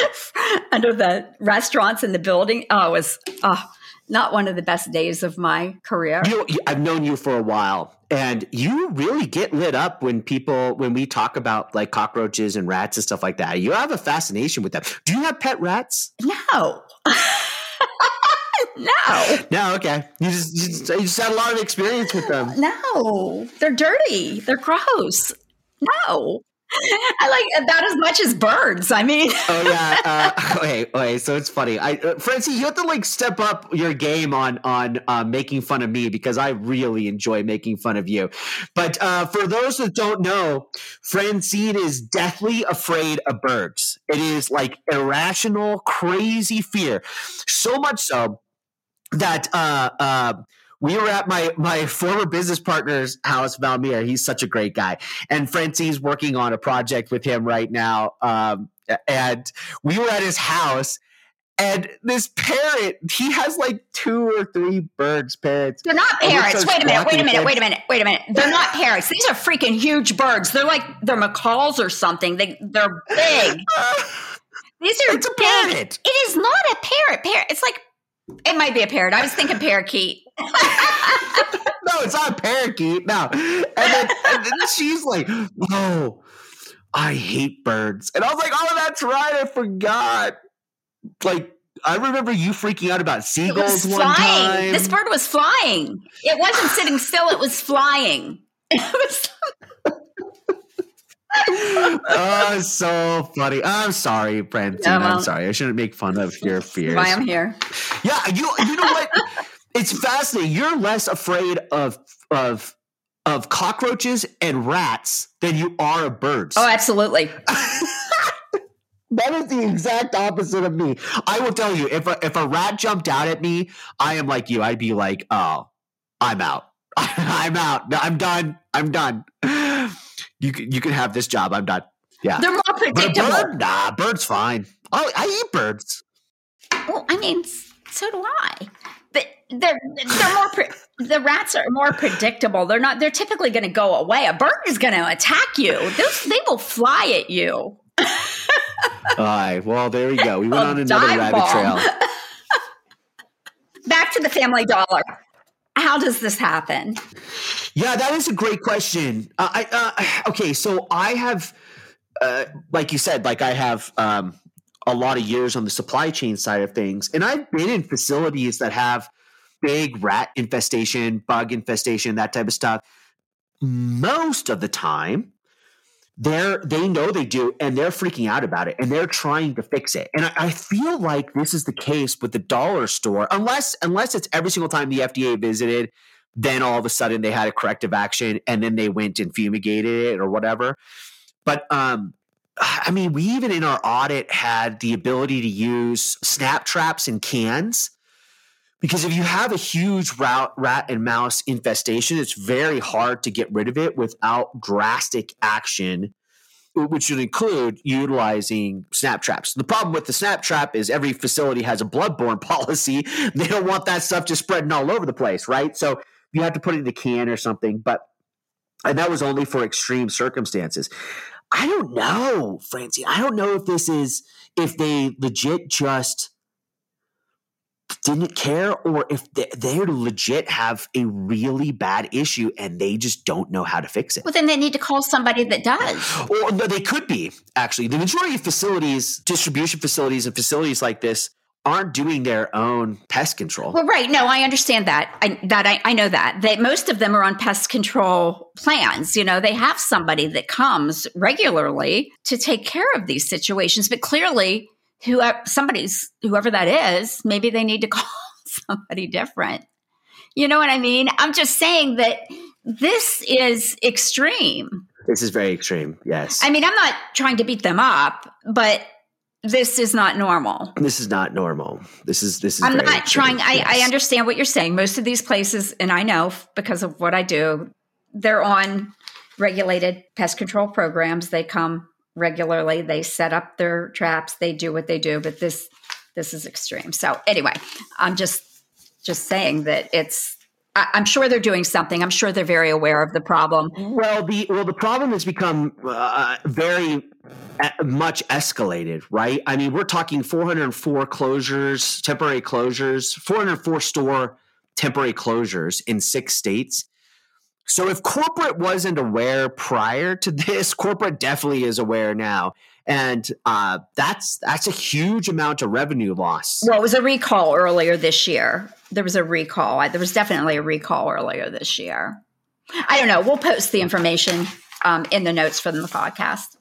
under 0.72 0.94
the 0.94 1.28
restaurants 1.40 2.04
in 2.04 2.12
the 2.12 2.20
building. 2.20 2.66
Oh, 2.70 2.88
it 2.88 2.92
was 2.92 3.20
oh, 3.44 3.72
not 4.10 4.34
one 4.34 4.48
of 4.48 4.56
the 4.56 4.62
best 4.62 4.92
days 4.92 5.24
of 5.24 5.38
my 5.38 5.78
career. 5.84 6.22
You 6.26 6.38
know, 6.38 6.46
I've 6.68 6.80
known 6.80 7.04
you 7.04 7.16
for 7.16 7.38
a 7.38 7.42
while, 7.42 7.96
and 8.10 8.46
you 8.52 8.90
really 8.90 9.26
get 9.26 9.54
lit 9.54 9.74
up 9.74 10.04
when 10.04 10.22
people 10.22 10.76
when 10.76 10.94
we 10.94 11.06
talk 11.06 11.38
about 11.38 11.74
like 11.74 11.92
cockroaches 11.92 12.56
and 12.56 12.68
rats 12.68 12.98
and 12.98 13.04
stuff 13.04 13.24
like 13.24 13.38
that. 13.38 13.60
You 13.60 13.72
have 13.72 13.92
a 13.92 13.98
fascination 13.98 14.64
with 14.64 14.74
them. 14.74 14.84
Do 15.06 15.14
you 15.14 15.24
have 15.24 15.40
pet 15.40 15.60
rats? 15.62 16.14
No. 16.22 16.84
no. 18.78 19.38
No, 19.50 19.76
okay. 19.76 20.10
You 20.20 20.30
just, 20.30 20.56
you 20.56 20.68
just, 20.68 20.90
you 20.90 21.02
just 21.02 21.20
had 21.20 21.32
a 21.32 21.36
lot 21.36 21.54
of 21.54 21.60
experience 21.60 22.14
with 22.14 22.28
them. 22.28 22.52
No, 22.58 23.48
they're 23.60 23.72
dirty. 23.72 24.40
They're 24.42 24.58
gross. 24.58 25.34
No. 26.08 26.42
I 27.20 27.30
like 27.30 27.64
about 27.64 27.84
as 27.84 27.96
much 27.98 28.20
as 28.22 28.34
birds. 28.34 28.92
I 28.92 29.04
mean, 29.04 29.32
oh 29.50 29.64
yeah. 29.66 29.98
Uh, 30.06 30.56
okay, 30.58 30.86
okay. 30.94 31.18
So 31.18 31.36
it's 31.36 31.50
funny. 31.50 31.78
I, 31.80 31.94
uh, 31.94 32.16
Francie, 32.20 32.52
you 32.52 32.66
have 32.66 32.76
to 32.76 32.84
like 32.84 33.06
step 33.06 33.40
up 33.40 33.68
your 33.74 33.94
game 33.94 34.34
on 34.34 34.60
on 34.64 35.00
uh, 35.08 35.24
making 35.24 35.62
fun 35.62 35.82
of 35.82 35.90
me 35.90 36.10
because 36.10 36.38
I 36.38 36.50
really 36.50 37.08
enjoy 37.08 37.44
making 37.44 37.78
fun 37.78 37.98
of 37.98 38.08
you. 38.08 38.30
But 38.76 38.98
uh, 39.02 39.26
for 39.28 39.48
those 39.48 39.78
that 39.78 39.96
don't 39.96 40.22
know, 40.22 40.70
Francine 41.04 41.76
is 41.76 42.02
deathly 42.02 42.64
afraid 42.64 43.20
of 43.28 43.42
birds. 43.42 44.00
It 44.08 44.20
is 44.20 44.50
like 44.50 44.78
irrational, 44.92 45.80
crazy 45.80 46.62
fear. 46.62 47.04
So 47.48 47.78
much 47.78 48.00
so 48.02 48.42
that 49.12 49.48
uh, 49.54 49.90
uh, 50.00 50.34
we 50.82 50.98
were 50.98 51.08
at 51.08 51.28
my 51.28 51.52
my 51.58 51.86
former 51.86 52.26
business 52.26 52.60
partner's 52.60 53.18
house, 53.24 53.58
Valmir. 53.58 54.06
He's 54.06 54.26
such 54.26 54.44
a 54.44 54.48
great 54.48 54.74
guy, 54.74 54.98
and 55.30 55.50
Francine's 55.50 56.02
working 56.02 56.36
on 56.36 56.52
a 56.52 56.58
project 56.58 57.12
with 57.12 57.24
him 57.24 57.46
right 57.46 57.72
now. 57.72 58.16
Um, 58.22 58.70
and 59.08 59.50
we 59.84 59.98
were 59.98 60.10
at 60.10 60.22
his 60.22 60.36
house, 60.36 61.00
and 61.58 61.88
this 62.02 62.28
parrot, 62.36 63.00
he 63.12 63.32
has 63.32 63.58
like 63.58 63.86
two 63.94 64.28
or 64.28 64.46
three 64.46 64.90
birds, 64.98 65.36
parrots. 65.36 65.84
They're 65.84 65.94
not 65.94 66.20
parrots. 66.20 66.66
Wait 66.66 66.82
a 66.82 66.86
minute. 66.86 67.06
Wait 67.06 67.22
a 67.22 67.24
minute. 67.24 67.46
Wait 67.46 67.58
a 67.58 67.62
minute. 67.62 67.80
Wait 67.88 68.02
a 68.02 68.06
minute. 68.06 68.22
They're 68.34 68.50
not 68.50 68.70
parrots. 68.70 69.08
These 69.08 69.26
are 69.28 69.36
freaking 69.36 69.80
huge 69.80 70.18
birds. 70.18 70.52
They're 70.52 70.66
like 70.66 70.84
they're 71.04 71.16
macaws 71.16 71.80
or 71.80 71.90
something. 71.90 72.38
They 72.38 72.58
they're 72.60 73.04
big. 73.08 73.60
These 74.82 75.00
are 75.02 75.16
it's 75.16 75.28
a 75.28 75.32
big. 75.38 75.48
parrot. 75.48 76.00
It 76.04 76.30
is 76.30 76.36
not 76.36 76.60
a 76.72 76.76
parrot. 76.82 77.24
Parrot. 77.24 77.46
It's 77.52 77.62
like 77.62 77.80
it 78.46 78.58
might 78.58 78.74
be 78.74 78.82
a 78.82 78.88
parrot. 78.88 79.14
I 79.14 79.22
was 79.22 79.34
thinking 79.34 79.60
parakeet. 79.60 80.24
no, 80.40 80.46
it's 82.02 82.14
not 82.14 82.32
a 82.40 82.42
parakeet. 82.42 83.06
No. 83.08 83.30
And 83.32 83.66
then, 83.76 84.08
and 84.28 84.46
then 84.46 84.68
she's 84.76 85.04
like, 85.04 85.28
"Oh, 85.72 86.24
I 86.94 87.14
hate 87.14 87.64
birds," 87.64 88.12
and 88.16 88.24
I 88.24 88.34
was 88.34 88.42
like, 88.42 88.52
"Oh, 88.54 88.68
that's 88.76 89.04
right. 89.04 89.34
I 89.34 89.46
forgot." 89.46 90.38
Like. 91.24 91.52
I 91.84 91.96
remember 91.96 92.32
you 92.32 92.52
freaking 92.52 92.92
out 92.92 93.02
about 93.02 93.24
seagulls 93.24 93.88
one 93.88 94.02
flying. 94.02 94.16
time. 94.16 94.72
This 94.72 94.88
bird 94.88 95.08
was 95.10 95.26
flying. 95.26 96.04
It 96.22 96.38
wasn't 96.38 96.70
sitting 96.70 97.00
still. 97.00 97.30
It 97.30 97.40
was 97.40 97.60
flying. 97.60 98.40
It 98.70 98.94
was 98.94 99.30
oh, 101.48 102.60
so 102.64 103.32
funny. 103.36 103.62
I'm 103.64 103.92
sorry, 103.92 104.42
Francine. 104.44 104.82
Yeah, 104.84 104.98
well, 104.98 105.18
I'm 105.18 105.24
sorry. 105.24 105.48
I 105.48 105.52
shouldn't 105.52 105.76
make 105.76 105.94
fun 105.94 106.18
of 106.18 106.40
your 106.42 106.62
fears. 106.62 106.96
why 106.96 107.12
I'm 107.12 107.26
here. 107.26 107.56
Yeah, 108.04 108.28
you 108.28 108.50
you 108.60 108.76
know 108.76 108.84
what? 108.84 109.10
it's 109.76 109.98
fascinating. 109.98 110.52
You're 110.52 110.78
less 110.78 111.08
afraid 111.08 111.60
of 111.72 111.98
of 112.32 112.76
of 113.26 113.50
cockroaches 113.50 114.26
and 114.42 114.66
rats 114.66 115.28
than 115.42 115.56
you 115.56 115.76
are 115.80 116.06
of 116.06 116.20
birds. 116.20 116.58
Oh, 116.58 116.68
absolutely. 116.68 117.26
that 119.12 119.34
is 119.34 119.48
the 119.48 119.64
exact 119.68 120.16
opposite 120.16 120.64
of 120.64 120.74
me. 120.74 120.98
I 121.28 121.40
will 121.40 121.54
tell 121.54 121.76
you, 121.76 121.88
if 121.88 122.08
a, 122.08 122.18
if 122.24 122.36
a 122.36 122.48
rat 122.48 122.80
jumped 122.80 123.08
out 123.08 123.28
at 123.28 123.42
me, 123.42 123.70
I 124.00 124.16
am 124.16 124.28
like 124.28 124.50
you. 124.50 124.64
I'd 124.64 124.80
be 124.80 124.94
like, 124.94 125.28
oh, 125.30 125.70
I'm 126.20 126.42
out. 126.42 126.70
I'm 126.98 127.56
out. 127.56 127.84
I'm 127.92 128.18
done. 128.18 128.58
I'm 128.74 128.92
done. 128.92 129.26
You 130.42 130.52
can 130.52 130.72
you 130.72 130.82
can 130.82 130.92
have 130.92 131.14
this 131.14 131.28
job. 131.28 131.54
I'm 131.54 131.66
not. 131.66 131.90
Yeah. 132.24 132.40
They're 132.40 132.52
more 132.52 132.62
predictable. 132.76 133.30
Bird, 133.30 133.60
nah, 133.60 133.92
bird's 133.92 134.24
fine. 134.24 134.66
Oh, 134.92 135.12
I 135.16 135.42
eat 135.44 135.52
birds. 135.52 136.04
Well, 136.88 137.06
I 137.10 137.18
mean, 137.18 137.44
so 137.90 138.10
do 138.12 138.24
I. 138.40 138.68
But 139.14 139.28
they're 139.50 139.80
they're 139.96 140.34
more 140.34 140.50
pre- 140.50 140.70
the 141.00 141.20
rats 141.20 141.56
are 141.56 141.66
more 141.70 141.94
predictable. 141.94 142.66
They're 142.66 142.80
not. 142.80 143.00
They're 143.00 143.12
typically 143.12 143.50
going 143.50 143.64
to 143.64 143.70
go 143.70 143.96
away. 143.96 144.26
A 144.26 144.34
bird 144.34 144.52
is 144.68 144.78
going 144.78 144.94
to 144.94 145.08
attack 145.08 145.58
you. 145.58 145.74
Those, 145.74 146.24
they 146.24 146.40
will 146.48 146.58
fly 146.58 147.20
at 147.20 147.30
you. 147.30 147.54
All 147.98 148.06
right. 149.18 149.60
Well, 149.64 149.90
there 149.90 150.08
we 150.08 150.18
go. 150.18 150.40
We 150.40 150.48
went 150.48 150.64
on 150.64 150.80
another 150.80 151.18
rabbit 151.18 151.50
trail. 151.52 151.76
Back 153.88 154.14
to 154.14 154.22
the 154.22 154.30
family 154.30 154.66
dollar. 154.66 155.02
How 155.76 155.98
does 155.98 156.20
this 156.20 156.38
happen? 156.38 156.96
Yeah, 157.74 157.96
that 157.96 158.14
is 158.14 158.28
a 158.28 158.34
great 158.34 158.62
question. 158.62 159.30
Uh, 159.38 159.50
I 159.54 159.68
uh, 160.26 160.30
okay, 160.30 160.54
so 160.54 160.88
I 160.92 161.14
have, 161.14 161.54
uh, 162.22 162.46
like 162.72 162.92
you 162.92 162.98
said, 162.98 163.26
like 163.26 163.42
I 163.42 163.52
have 163.52 163.92
um, 163.98 164.36
a 164.88 164.94
lot 164.94 165.18
of 165.18 165.24
years 165.24 165.56
on 165.56 165.64
the 165.64 165.70
supply 165.70 166.12
chain 166.12 166.38
side 166.38 166.62
of 166.62 166.74
things, 166.74 167.10
and 167.14 167.24
I've 167.24 167.50
been 167.52 167.70
in 167.70 167.84
facilities 167.84 168.60
that 168.60 168.74
have 168.74 169.10
big 169.62 170.04
rat 170.04 170.30
infestation, 170.36 171.24
bug 171.28 171.52
infestation, 171.52 172.16
that 172.16 172.34
type 172.34 172.48
of 172.48 172.54
stuff. 172.54 172.82
Most 173.62 174.50
of 174.50 174.60
the 174.60 174.68
time, 174.68 175.34
they're 176.18 176.58
they 176.60 176.88
know 176.88 177.12
they 177.12 177.26
do, 177.26 177.54
and 177.60 177.78
they're 177.78 177.90
freaking 177.90 178.28
out 178.28 178.44
about 178.44 178.68
it, 178.68 178.76
and 178.80 178.92
they're 178.92 179.08
trying 179.08 179.56
to 179.56 179.64
fix 179.64 179.96
it. 179.96 180.10
And 180.14 180.26
I, 180.26 180.32
I 180.36 180.50
feel 180.50 181.00
like 181.00 181.34
this 181.34 181.54
is 181.54 181.64
the 181.64 181.74
case 181.74 182.20
with 182.22 182.32
the 182.34 182.40
dollar 182.40 182.88
store, 182.88 183.28
unless 183.32 183.76
unless 183.82 184.14
it's 184.14 184.28
every 184.34 184.52
single 184.52 184.70
time 184.70 184.90
the 184.90 185.00
FDA 185.00 185.40
visited 185.40 185.92
then 186.36 186.62
all 186.64 186.80
of 186.80 186.86
a 186.86 186.90
sudden 186.90 187.22
they 187.22 187.32
had 187.32 187.48
a 187.48 187.52
corrective 187.52 187.94
action 187.94 188.40
and 188.48 188.64
then 188.64 188.76
they 188.76 188.90
went 188.90 189.20
and 189.20 189.34
fumigated 189.34 190.14
it 190.14 190.20
or 190.20 190.30
whatever. 190.30 190.78
But 191.46 191.66
um, 191.72 192.14
I 192.58 192.92
mean, 192.92 193.14
we 193.14 193.24
even 193.24 193.52
in 193.52 193.64
our 193.64 193.80
audit 193.84 194.32
had 194.32 194.80
the 194.80 194.94
ability 194.94 195.42
to 195.42 195.48
use 195.48 196.18
snap 196.24 196.66
traps 196.66 197.08
and 197.08 197.22
cans 197.22 197.92
because 198.82 199.06
if 199.06 199.14
you 199.14 199.22
have 199.22 199.54
a 199.54 199.58
huge 199.58 200.18
rat, 200.18 200.52
rat 200.58 200.86
and 200.90 201.04
mouse 201.04 201.44
infestation, 201.46 202.18
it's 202.18 202.34
very 202.34 202.80
hard 202.80 203.24
to 203.24 203.32
get 203.32 203.52
rid 203.54 203.68
of 203.68 203.78
it 203.78 203.96
without 203.96 204.60
drastic 204.60 205.36
action, 205.42 206.16
which 206.76 207.12
would 207.12 207.20
include 207.20 207.80
utilizing 207.84 208.86
snap 208.92 209.22
traps. 209.22 209.54
The 209.54 209.64
problem 209.64 209.94
with 209.94 210.08
the 210.08 210.14
snap 210.14 210.42
trap 210.42 210.76
is 210.76 210.90
every 210.90 211.14
facility 211.14 211.62
has 211.62 211.80
a 211.80 211.86
bloodborne 211.86 212.42
policy. 212.42 213.06
They 213.36 213.48
don't 213.48 213.68
want 213.68 213.86
that 213.86 214.02
stuff 214.02 214.26
just 214.26 214.42
spreading 214.42 214.72
all 214.72 214.90
over 214.90 215.06
the 215.06 215.14
place, 215.14 215.48
right? 215.48 215.78
So 215.78 216.02
you 216.34 216.42
have 216.42 216.54
to 216.54 216.60
put 216.60 216.76
it 216.76 216.80
in 216.80 216.88
a 216.88 216.92
can 216.92 217.30
or 217.30 217.38
something. 217.38 217.80
But 217.80 218.08
and 218.84 218.98
that 218.98 219.10
was 219.10 219.22
only 219.22 219.46
for 219.46 219.64
extreme 219.64 220.10
circumstances. 220.10 220.90
I 221.52 221.68
don't 221.68 221.94
know, 221.94 222.60
Francine. 222.70 223.06
I 223.08 223.20
don't 223.20 223.36
know 223.36 223.56
if 223.56 223.66
this 223.66 223.90
is 223.90 224.24
if 224.58 224.78
they 224.78 225.16
legit 225.20 225.70
just 225.70 226.30
didn't 228.04 228.36
care 228.36 228.76
or 228.80 229.06
if 229.10 229.32
they, 229.34 229.48
they 229.56 229.80
legit 229.80 230.50
have 230.50 230.88
a 230.96 231.06
really 231.06 231.72
bad 231.72 232.10
issue 232.14 232.50
and 232.58 232.80
they 232.80 232.98
just 232.98 233.26
don't 233.26 233.52
know 233.52 233.64
how 233.64 233.80
to 233.82 233.88
fix 233.88 234.18
it. 234.18 234.24
Well, 234.26 234.32
then 234.32 234.46
they 234.46 234.58
need 234.58 234.74
to 234.74 234.80
call 234.80 235.02
somebody 235.02 235.44
that 235.46 235.64
does. 235.64 236.30
Or 236.30 236.52
they 236.52 236.80
could 236.80 237.08
be, 237.08 237.32
actually. 237.56 237.88
The 237.88 237.98
majority 237.98 238.36
of 238.36 238.42
facilities, 238.42 239.18
distribution 239.18 239.80
facilities, 239.80 240.26
and 240.26 240.36
facilities 240.36 240.82
like 240.82 241.02
this 241.02 241.30
aren't 241.64 241.94
doing 241.94 242.24
their 242.24 242.54
own 242.56 242.98
pest 243.08 243.38
control. 243.38 243.72
Well, 243.72 243.86
right. 243.86 244.10
No, 244.10 244.26
I 244.26 244.42
understand 244.42 244.88
that. 244.88 245.16
I, 245.22 245.40
that 245.44 245.68
I, 245.68 245.80
I 245.86 245.94
know 245.94 246.10
that. 246.10 246.40
That 246.42 246.60
most 246.60 246.90
of 246.90 247.00
them 247.00 247.16
are 247.16 247.24
on 247.24 247.36
pest 247.36 247.70
control 247.70 248.52
plans. 248.58 249.16
You 249.16 249.24
know, 249.24 249.40
they 249.40 249.54
have 249.54 249.80
somebody 249.80 250.28
that 250.28 250.48
comes 250.48 251.08
regularly 251.16 252.12
to 252.26 252.38
take 252.38 252.66
care 252.66 252.92
of 252.96 253.06
these 253.06 253.30
situations, 253.30 253.90
but 253.90 254.02
clearly 254.02 254.70
whoever 255.04 255.40
somebody's 255.46 256.12
whoever 256.22 256.50
that 256.50 257.00
is, 257.00 257.22
maybe 257.24 257.50
they 257.50 257.64
need 257.64 257.82
to 257.82 257.88
call 257.88 258.10
somebody 258.46 259.08
different. 259.08 259.66
You 260.36 260.48
know 260.48 260.60
what 260.60 260.70
I 260.70 260.80
mean? 260.80 261.10
I'm 261.18 261.34
just 261.34 261.60
saying 261.60 261.98
that 261.98 262.20
this 262.64 263.24
is 263.28 263.76
extreme. 263.84 264.88
This 265.08 265.22
is 265.22 265.30
very 265.32 265.52
extreme. 265.52 265.98
Yes. 266.06 266.42
I 266.44 266.50
mean, 266.50 266.64
I'm 266.64 266.76
not 266.76 266.94
trying 267.14 267.38
to 267.38 267.44
beat 267.44 267.64
them 267.64 267.80
up, 267.80 268.32
but 268.46 268.82
this 269.44 269.80
is 269.80 269.94
not 269.94 270.18
normal. 270.18 270.72
This 270.76 271.00
is 271.00 271.08
not 271.08 271.34
normal. 271.34 271.82
This 272.06 272.22
is 272.22 272.40
this 272.40 272.58
is. 272.58 272.64
I'm 272.64 272.78
not 272.78 273.06
trying. 273.06 273.40
Yes. 273.40 273.66
I, 273.66 273.80
I 273.80 273.84
understand 273.84 274.28
what 274.28 274.36
you're 274.36 274.46
saying. 274.46 274.76
Most 274.76 274.98
of 274.98 275.04
these 275.04 275.22
places, 275.22 275.74
and 275.74 275.92
I 275.92 276.04
know 276.04 276.32
because 276.56 276.84
of 276.84 277.00
what 277.00 277.16
I 277.16 277.24
do, 277.24 277.72
they're 278.14 278.44
on 278.44 278.94
regulated 279.40 280.04
pest 280.16 280.38
control 280.38 280.68
programs. 280.68 281.30
They 281.30 281.44
come 281.44 281.88
regularly. 282.16 282.84
They 282.84 283.02
set 283.02 283.34
up 283.34 283.58
their 283.58 283.90
traps. 283.90 284.36
They 284.36 284.54
do 284.54 284.72
what 284.72 284.86
they 284.86 285.00
do. 285.00 285.20
But 285.20 285.40
this 285.40 285.68
this 286.16 286.34
is 286.36 286.46
extreme. 286.46 286.92
So 286.92 287.20
anyway, 287.26 287.54
I'm 287.98 288.16
just 288.16 288.44
just 289.04 289.24
saying 289.24 289.64
that 289.64 289.90
it's 289.92 290.38
I, 290.76 290.88
am 290.94 291.06
sure 291.06 291.28
they're 291.28 291.40
doing 291.40 291.64
something. 291.64 292.02
I'm 292.02 292.10
sure 292.10 292.32
they're 292.32 292.46
very 292.46 292.70
aware 292.70 293.02
of 293.02 293.14
the 293.14 293.22
problem. 293.22 293.72
Well, 293.78 294.26
the 294.26 294.46
well, 294.50 294.64
the 294.64 294.74
problem 294.74 295.12
has 295.12 295.26
become 295.26 295.74
uh, 295.84 296.38
very 296.46 297.04
uh, 297.60 297.70
much 297.84 298.26
escalated, 298.30 299.04
right? 299.12 299.42
I 299.46 299.58
mean, 299.58 299.74
we're 299.74 299.84
talking 299.84 300.24
404 300.24 301.08
closures, 301.08 302.02
temporary 302.02 302.42
closures, 302.42 303.14
404 303.14 303.82
store 303.82 304.38
temporary 304.76 305.14
closures 305.14 305.82
in 305.86 306.00
six 306.00 306.36
states. 306.36 306.86
So 307.68 307.88
if 307.90 308.02
corporate 308.04 308.58
wasn't 308.58 308.98
aware 308.98 309.50
prior 309.50 310.16
to 310.18 310.32
this, 310.32 310.74
corporate 310.74 311.20
definitely 311.20 311.66
is 311.66 311.80
aware 311.80 312.16
now. 312.16 312.54
And 312.88 313.30
uh, 313.46 313.80
that's 313.96 314.38
that's 314.40 314.68
a 314.68 314.72
huge 314.72 315.30
amount 315.30 315.62
of 315.62 315.70
revenue 315.70 316.14
loss. 316.14 316.64
Well, 316.66 316.78
it 316.78 316.82
was 316.82 316.94
a 316.94 317.02
recall 317.02 317.56
earlier 317.56 317.96
this 317.96 318.28
year. 318.28 318.74
There 318.92 319.04
was 319.04 319.16
a 319.16 319.24
recall. 319.24 319.88
There 319.90 320.00
was 320.00 320.14
definitely 320.14 320.58
a 320.58 320.62
recall 320.62 321.10
earlier 321.10 321.50
this 321.50 321.78
year. 321.78 322.22
I 322.90 322.98
don't 322.98 323.08
know. 323.08 323.22
We'll 323.22 323.38
post 323.38 323.72
the 323.72 323.82
information 323.82 324.48
um, 324.84 325.06
in 325.12 325.24
the 325.24 325.34
notes 325.34 325.60
from 325.60 325.82
the 325.82 325.88
podcast, 325.88 326.58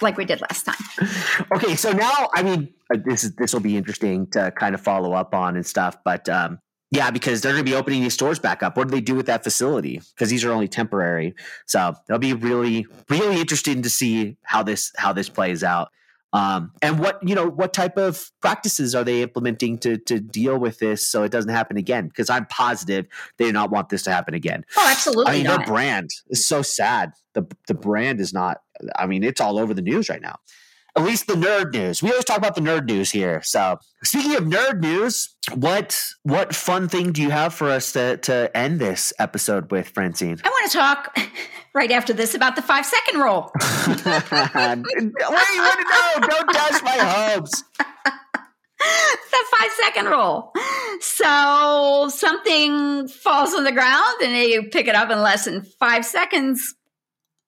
like 0.00 0.16
we 0.16 0.24
did 0.24 0.40
last 0.40 0.64
time. 0.64 1.08
Okay, 1.54 1.74
so 1.76 1.92
now 1.92 2.28
I 2.34 2.42
mean, 2.42 2.72
uh, 2.92 2.98
this 3.04 3.24
is 3.24 3.34
this 3.36 3.52
will 3.52 3.60
be 3.60 3.76
interesting 3.76 4.26
to 4.28 4.50
kind 4.52 4.74
of 4.74 4.80
follow 4.80 5.12
up 5.12 5.34
on 5.34 5.56
and 5.56 5.66
stuff. 5.66 5.96
But 6.04 6.28
um, 6.28 6.60
yeah, 6.92 7.10
because 7.10 7.40
they're 7.40 7.52
going 7.52 7.64
to 7.64 7.70
be 7.70 7.74
opening 7.74 8.02
these 8.02 8.12
stores 8.12 8.38
back 8.38 8.62
up. 8.62 8.76
What 8.76 8.88
do 8.88 8.94
they 8.94 9.00
do 9.00 9.14
with 9.14 9.24
that 9.24 9.42
facility? 9.42 10.02
Because 10.14 10.28
these 10.28 10.44
are 10.44 10.52
only 10.52 10.68
temporary. 10.68 11.34
So 11.64 11.94
it'll 12.06 12.18
be 12.18 12.34
really, 12.34 12.86
really 13.08 13.40
interesting 13.40 13.80
to 13.80 13.90
see 13.90 14.36
how 14.42 14.62
this 14.62 14.92
how 14.98 15.14
this 15.14 15.30
plays 15.30 15.64
out. 15.64 15.88
Um, 16.34 16.70
and 16.82 16.98
what 16.98 17.18
you 17.26 17.34
know, 17.34 17.48
what 17.48 17.72
type 17.72 17.96
of 17.96 18.30
practices 18.42 18.94
are 18.94 19.04
they 19.04 19.22
implementing 19.22 19.78
to 19.78 19.96
to 19.96 20.20
deal 20.20 20.58
with 20.58 20.80
this 20.80 21.08
so 21.08 21.22
it 21.22 21.32
doesn't 21.32 21.50
happen 21.50 21.78
again? 21.78 22.08
Because 22.08 22.28
I'm 22.28 22.44
positive 22.46 23.06
they 23.38 23.46
do 23.46 23.52
not 23.52 23.70
want 23.70 23.88
this 23.88 24.02
to 24.02 24.12
happen 24.12 24.34
again. 24.34 24.66
Oh, 24.76 24.88
absolutely. 24.90 25.32
I 25.32 25.36
mean, 25.36 25.44
not. 25.44 25.58
their 25.60 25.66
brand 25.66 26.10
is 26.28 26.44
so 26.44 26.60
sad. 26.60 27.12
the 27.32 27.46
The 27.68 27.74
brand 27.74 28.20
is 28.20 28.34
not. 28.34 28.60
I 28.96 29.06
mean, 29.06 29.24
it's 29.24 29.40
all 29.40 29.58
over 29.58 29.72
the 29.72 29.82
news 29.82 30.10
right 30.10 30.20
now 30.20 30.36
at 30.96 31.04
least 31.04 31.26
the 31.26 31.34
nerd 31.34 31.72
news. 31.72 32.02
We 32.02 32.10
always 32.10 32.24
talk 32.24 32.38
about 32.38 32.54
the 32.54 32.60
nerd 32.60 32.86
news 32.86 33.10
here. 33.10 33.40
So 33.42 33.78
speaking 34.04 34.34
of 34.36 34.44
nerd 34.44 34.80
news, 34.80 35.34
what 35.54 36.00
what 36.22 36.54
fun 36.54 36.88
thing 36.88 37.12
do 37.12 37.22
you 37.22 37.30
have 37.30 37.54
for 37.54 37.68
us 37.70 37.92
to 37.92 38.18
to 38.18 38.54
end 38.56 38.80
this 38.80 39.12
episode 39.18 39.70
with, 39.70 39.88
Francine? 39.88 40.38
I 40.44 40.48
want 40.48 40.70
to 40.70 40.78
talk 40.78 41.18
right 41.74 41.90
after 41.90 42.12
this 42.12 42.34
about 42.34 42.56
the 42.56 42.62
five 42.62 42.84
second 42.84 43.20
rule. 43.20 43.50
what 43.54 44.04
do 44.04 44.04
you 44.04 45.12
want 45.12 45.80
to 45.80 46.20
know? 46.20 46.26
Don't 46.28 46.52
touch 46.52 46.82
my 46.82 46.98
hopes. 46.98 47.62
the 47.78 49.44
five 49.50 49.70
second 49.80 50.06
rule. 50.06 50.52
So 51.00 52.08
something 52.10 53.08
falls 53.08 53.54
on 53.54 53.64
the 53.64 53.72
ground 53.72 54.22
and 54.22 54.36
you 54.36 54.64
pick 54.64 54.88
it 54.88 54.94
up 54.94 55.10
in 55.10 55.20
less 55.20 55.46
than 55.46 55.62
five 55.62 56.04
seconds. 56.04 56.74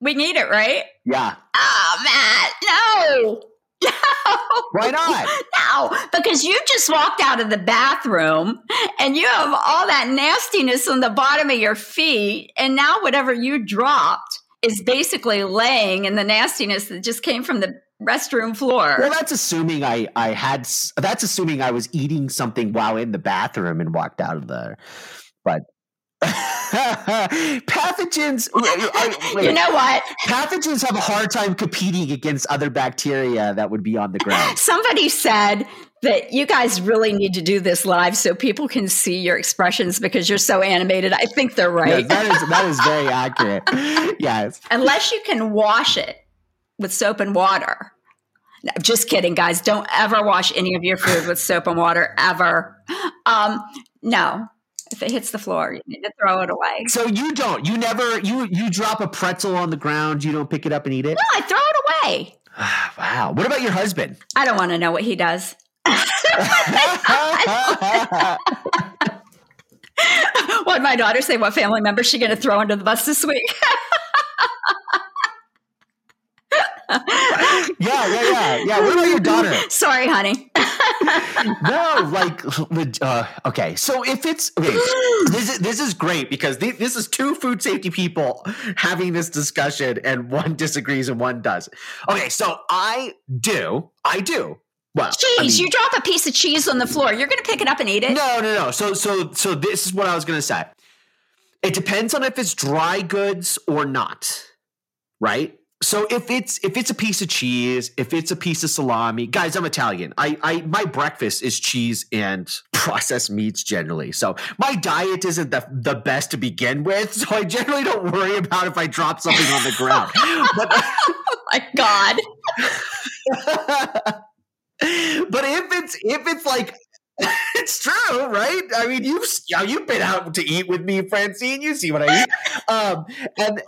We 0.04 0.12
need 0.12 0.36
it, 0.36 0.50
right? 0.50 0.84
Yeah. 1.06 1.34
Oh, 1.56 2.04
man. 2.04 3.32
No. 3.32 3.42
No. 3.84 4.62
Why 4.72 4.90
not? 4.90 5.28
No, 5.74 5.90
because 6.12 6.44
you 6.44 6.58
just 6.68 6.88
walked 6.88 7.20
out 7.20 7.40
of 7.40 7.50
the 7.50 7.58
bathroom 7.58 8.60
and 9.00 9.16
you 9.16 9.26
have 9.26 9.52
all 9.52 9.86
that 9.88 10.08
nastiness 10.08 10.86
on 10.86 11.00
the 11.00 11.10
bottom 11.10 11.50
of 11.50 11.58
your 11.58 11.74
feet. 11.74 12.52
And 12.56 12.76
now 12.76 13.02
whatever 13.02 13.34
you 13.34 13.66
dropped 13.66 14.38
is 14.62 14.80
basically 14.82 15.42
laying 15.42 16.04
in 16.04 16.14
the 16.14 16.22
nastiness 16.22 16.86
that 16.86 17.02
just 17.02 17.22
came 17.22 17.42
from 17.42 17.60
the 17.60 17.74
restroom 18.00 18.56
floor. 18.56 18.96
Well, 18.98 19.10
that's 19.10 19.32
assuming 19.32 19.82
I, 19.84 20.06
I 20.14 20.28
had, 20.28 20.68
that's 20.96 21.24
assuming 21.24 21.60
I 21.60 21.72
was 21.72 21.88
eating 21.92 22.28
something 22.28 22.72
while 22.72 22.96
in 22.96 23.10
the 23.10 23.18
bathroom 23.18 23.80
and 23.80 23.92
walked 23.92 24.20
out 24.20 24.36
of 24.36 24.46
there. 24.46 24.78
But 25.44 25.62
pathogens 27.66 28.48
you 29.42 29.53
know 29.53 29.70
what? 29.70 30.03
Pathogens 30.27 30.85
have 30.85 30.96
a 30.96 31.00
hard 31.00 31.31
time 31.31 31.55
competing 31.55 32.11
against 32.11 32.46
other 32.46 32.70
bacteria 32.70 33.55
that 33.55 33.70
would 33.70 33.83
be 33.83 33.96
on 33.96 34.12
the 34.12 34.18
ground. 34.18 34.59
Somebody 34.64 35.09
said 35.09 35.66
that 36.03 36.33
you 36.33 36.46
guys 36.46 36.81
really 36.81 37.12
need 37.12 37.35
to 37.35 37.42
do 37.42 37.61
this 37.61 37.85
live 37.85 38.16
so 38.16 38.35
people 38.35 38.68
can 38.68 38.88
see 38.88 39.18
your 39.18 39.37
expressions 39.37 39.98
because 39.98 40.29
you're 40.29 40.38
so 40.38 40.62
animated. 40.62 41.12
I 41.12 41.27
think 41.27 41.55
they're 41.55 41.70
right. 41.70 42.00
yes, 42.00 42.09
that 42.09 42.27
is 42.27 42.48
that 42.48 42.64
is 42.64 42.81
very 42.81 43.09
accurate. 43.68 44.18
Yes. 44.18 44.61
Unless 44.70 45.12
you 45.12 45.20
can 45.24 45.53
wash 45.53 45.96
it 45.96 46.16
with 46.79 46.92
soap 46.92 47.20
and 47.20 47.35
water. 47.35 47.92
No, 48.62 48.72
just 48.81 49.09
kidding 49.09 49.35
guys. 49.35 49.61
Don't 49.61 49.87
ever 49.94 50.24
wash 50.24 50.57
any 50.57 50.74
of 50.74 50.83
your 50.83 50.96
food 50.96 51.29
with 51.29 51.38
soap 51.38 51.66
and 51.66 51.77
water 51.77 52.14
ever. 52.18 52.77
Um, 53.27 53.64
no 54.03 54.46
if 54.94 55.02
it 55.02 55.11
hits 55.11 55.30
the 55.30 55.38
floor, 55.38 55.74
you 55.74 55.80
need 55.87 56.02
to 56.02 56.12
throw 56.18 56.40
it 56.40 56.50
away. 56.50 56.87
So 56.88 57.07
you 57.07 57.33
don't. 57.33 57.66
You 57.66 57.76
never. 57.76 58.20
You 58.20 58.48
you 58.50 58.70
drop 58.70 59.00
a 59.00 59.09
pretzel 59.09 59.57
on 59.57 59.70
the 59.70 59.76
ground. 59.76 60.24
You 60.24 60.33
don't 60.33 60.48
pick 60.48 60.64
it 60.66 60.72
up 60.72 60.87
and 60.87 60.94
eat 60.94 61.07
it. 61.07 61.18
No, 61.18 61.22
I 61.35 61.40
throw 61.42 61.59
it 61.59 61.76
away. 61.85 62.37
wow. 62.98 63.33
What 63.33 63.46
about 63.46 63.61
your 63.61 63.72
husband? 63.72 64.16
I 64.37 64.44
don't 64.44 64.57
want 64.57 64.70
to 64.70 64.78
know 64.78 64.92
what 64.92 65.02
he 65.02 65.16
does. 65.16 65.54
what 70.64 70.83
my 70.83 70.96
daughter 70.96 71.20
say? 71.20 71.37
What 71.37 71.54
family 71.54 71.80
member 71.80 72.00
is 72.00 72.09
she 72.09 72.18
going 72.18 72.30
to 72.30 72.37
throw 72.37 72.59
under 72.59 72.76
the 72.76 72.85
bus 72.85 73.04
this 73.04 73.24
week? 73.24 73.42
yeah, 77.78 78.07
yeah, 78.07 78.22
yeah, 78.22 78.64
yeah. 78.64 78.80
What 78.80 78.92
about 78.92 79.07
your 79.09 79.20
daughter? 79.20 79.52
Sorry, 79.68 80.07
honey. 80.07 80.50
no, 81.62 82.11
like, 82.12 82.42
uh, 83.02 83.26
okay. 83.46 83.74
So 83.74 84.04
if 84.04 84.24
it's 84.26 84.52
okay, 84.59 84.72
this 85.30 85.50
is 85.50 85.59
this 85.59 85.80
is 85.80 85.94
great 85.94 86.30
because 86.30 86.57
th- 86.59 86.78
this 86.78 86.96
is 86.96 87.09
two 87.09 87.35
food 87.35 87.62
safety 87.62 87.90
people 87.90 88.46
having 88.76 89.12
this 89.12 89.28
discussion, 89.30 89.98
and 90.04 90.30
one 90.30 90.54
disagrees 90.57 91.09
and 91.09 91.18
one 91.18 91.42
does. 91.42 91.68
Okay, 92.09 92.28
so 92.28 92.59
I 92.70 93.14
do, 93.40 93.90
I 94.04 94.20
do. 94.20 94.61
Well, 94.94 95.11
cheese. 95.11 95.37
I 95.38 95.42
mean, 95.42 95.52
you 95.57 95.68
drop 95.70 95.92
a 95.96 96.00
piece 96.02 96.26
of 96.26 96.35
cheese 96.35 96.68
on 96.68 96.78
the 96.78 96.87
floor, 96.87 97.12
you're 97.12 97.26
going 97.26 97.42
to 97.42 97.50
pick 97.50 97.61
it 97.61 97.66
up 97.66 97.80
and 97.80 97.88
eat 97.88 98.04
it. 98.04 98.12
No, 98.12 98.38
no, 98.40 98.54
no. 98.54 98.70
So, 98.70 98.94
so, 98.94 99.33
so 99.33 99.54
this 99.54 99.87
is 99.87 99.92
what 99.92 100.07
I 100.07 100.14
was 100.14 100.24
going 100.24 100.38
to 100.38 100.42
say. 100.42 100.64
It 101.62 101.74
depends 101.74 102.14
on 102.14 102.22
if 102.22 102.38
it's 102.38 102.54
dry 102.54 103.00
goods 103.00 103.59
or 103.66 103.87
not, 103.87 104.44
right? 105.20 105.59
So 105.84 106.06
if 106.10 106.30
it's 106.30 106.58
if 106.64 106.78
it's 106.78 106.88
a 106.88 106.94
piece 106.94 107.20
of 107.20 107.28
cheese, 107.28 107.90
if 107.98 108.14
it's 108.14 108.30
a 108.30 108.36
piece 108.36 108.64
of 108.64 108.70
salami, 108.70 109.26
guys, 109.26 109.54
I'm 109.54 109.66
Italian. 109.66 110.14
I, 110.16 110.38
I 110.42 110.62
my 110.62 110.86
breakfast 110.86 111.42
is 111.42 111.60
cheese 111.60 112.06
and 112.10 112.50
processed 112.72 113.30
meats 113.30 113.62
generally. 113.62 114.10
So 114.10 114.34
my 114.56 114.76
diet 114.76 115.26
isn't 115.26 115.50
the 115.50 115.66
the 115.70 115.94
best 115.94 116.30
to 116.30 116.38
begin 116.38 116.84
with. 116.84 117.12
So 117.12 117.36
I 117.36 117.44
generally 117.44 117.84
don't 117.84 118.10
worry 118.10 118.38
about 118.38 118.66
if 118.66 118.78
I 118.78 118.86
drop 118.86 119.20
something 119.20 119.46
on 119.46 119.62
the 119.62 119.74
ground. 119.76 120.10
but, 120.56 120.68
oh 120.72 121.36
my 121.52 121.66
god. 121.76 122.16
but 125.30 125.44
if 125.44 125.72
it's 125.72 125.98
if 126.02 126.26
it's 126.26 126.46
like 126.46 126.74
it's 127.56 127.78
true, 127.78 128.26
right? 128.26 128.62
I 128.76 128.86
mean, 128.86 129.04
you've 129.04 129.24
you've 129.66 129.86
been 129.86 130.02
out 130.02 130.34
to 130.34 130.42
eat 130.42 130.66
with 130.66 130.82
me, 130.82 131.06
Francine. 131.08 131.60
You 131.60 131.74
see 131.74 131.92
what 131.92 132.02
I 132.08 132.22
eat, 132.22 132.28
um, 132.68 133.04
and 133.38 133.62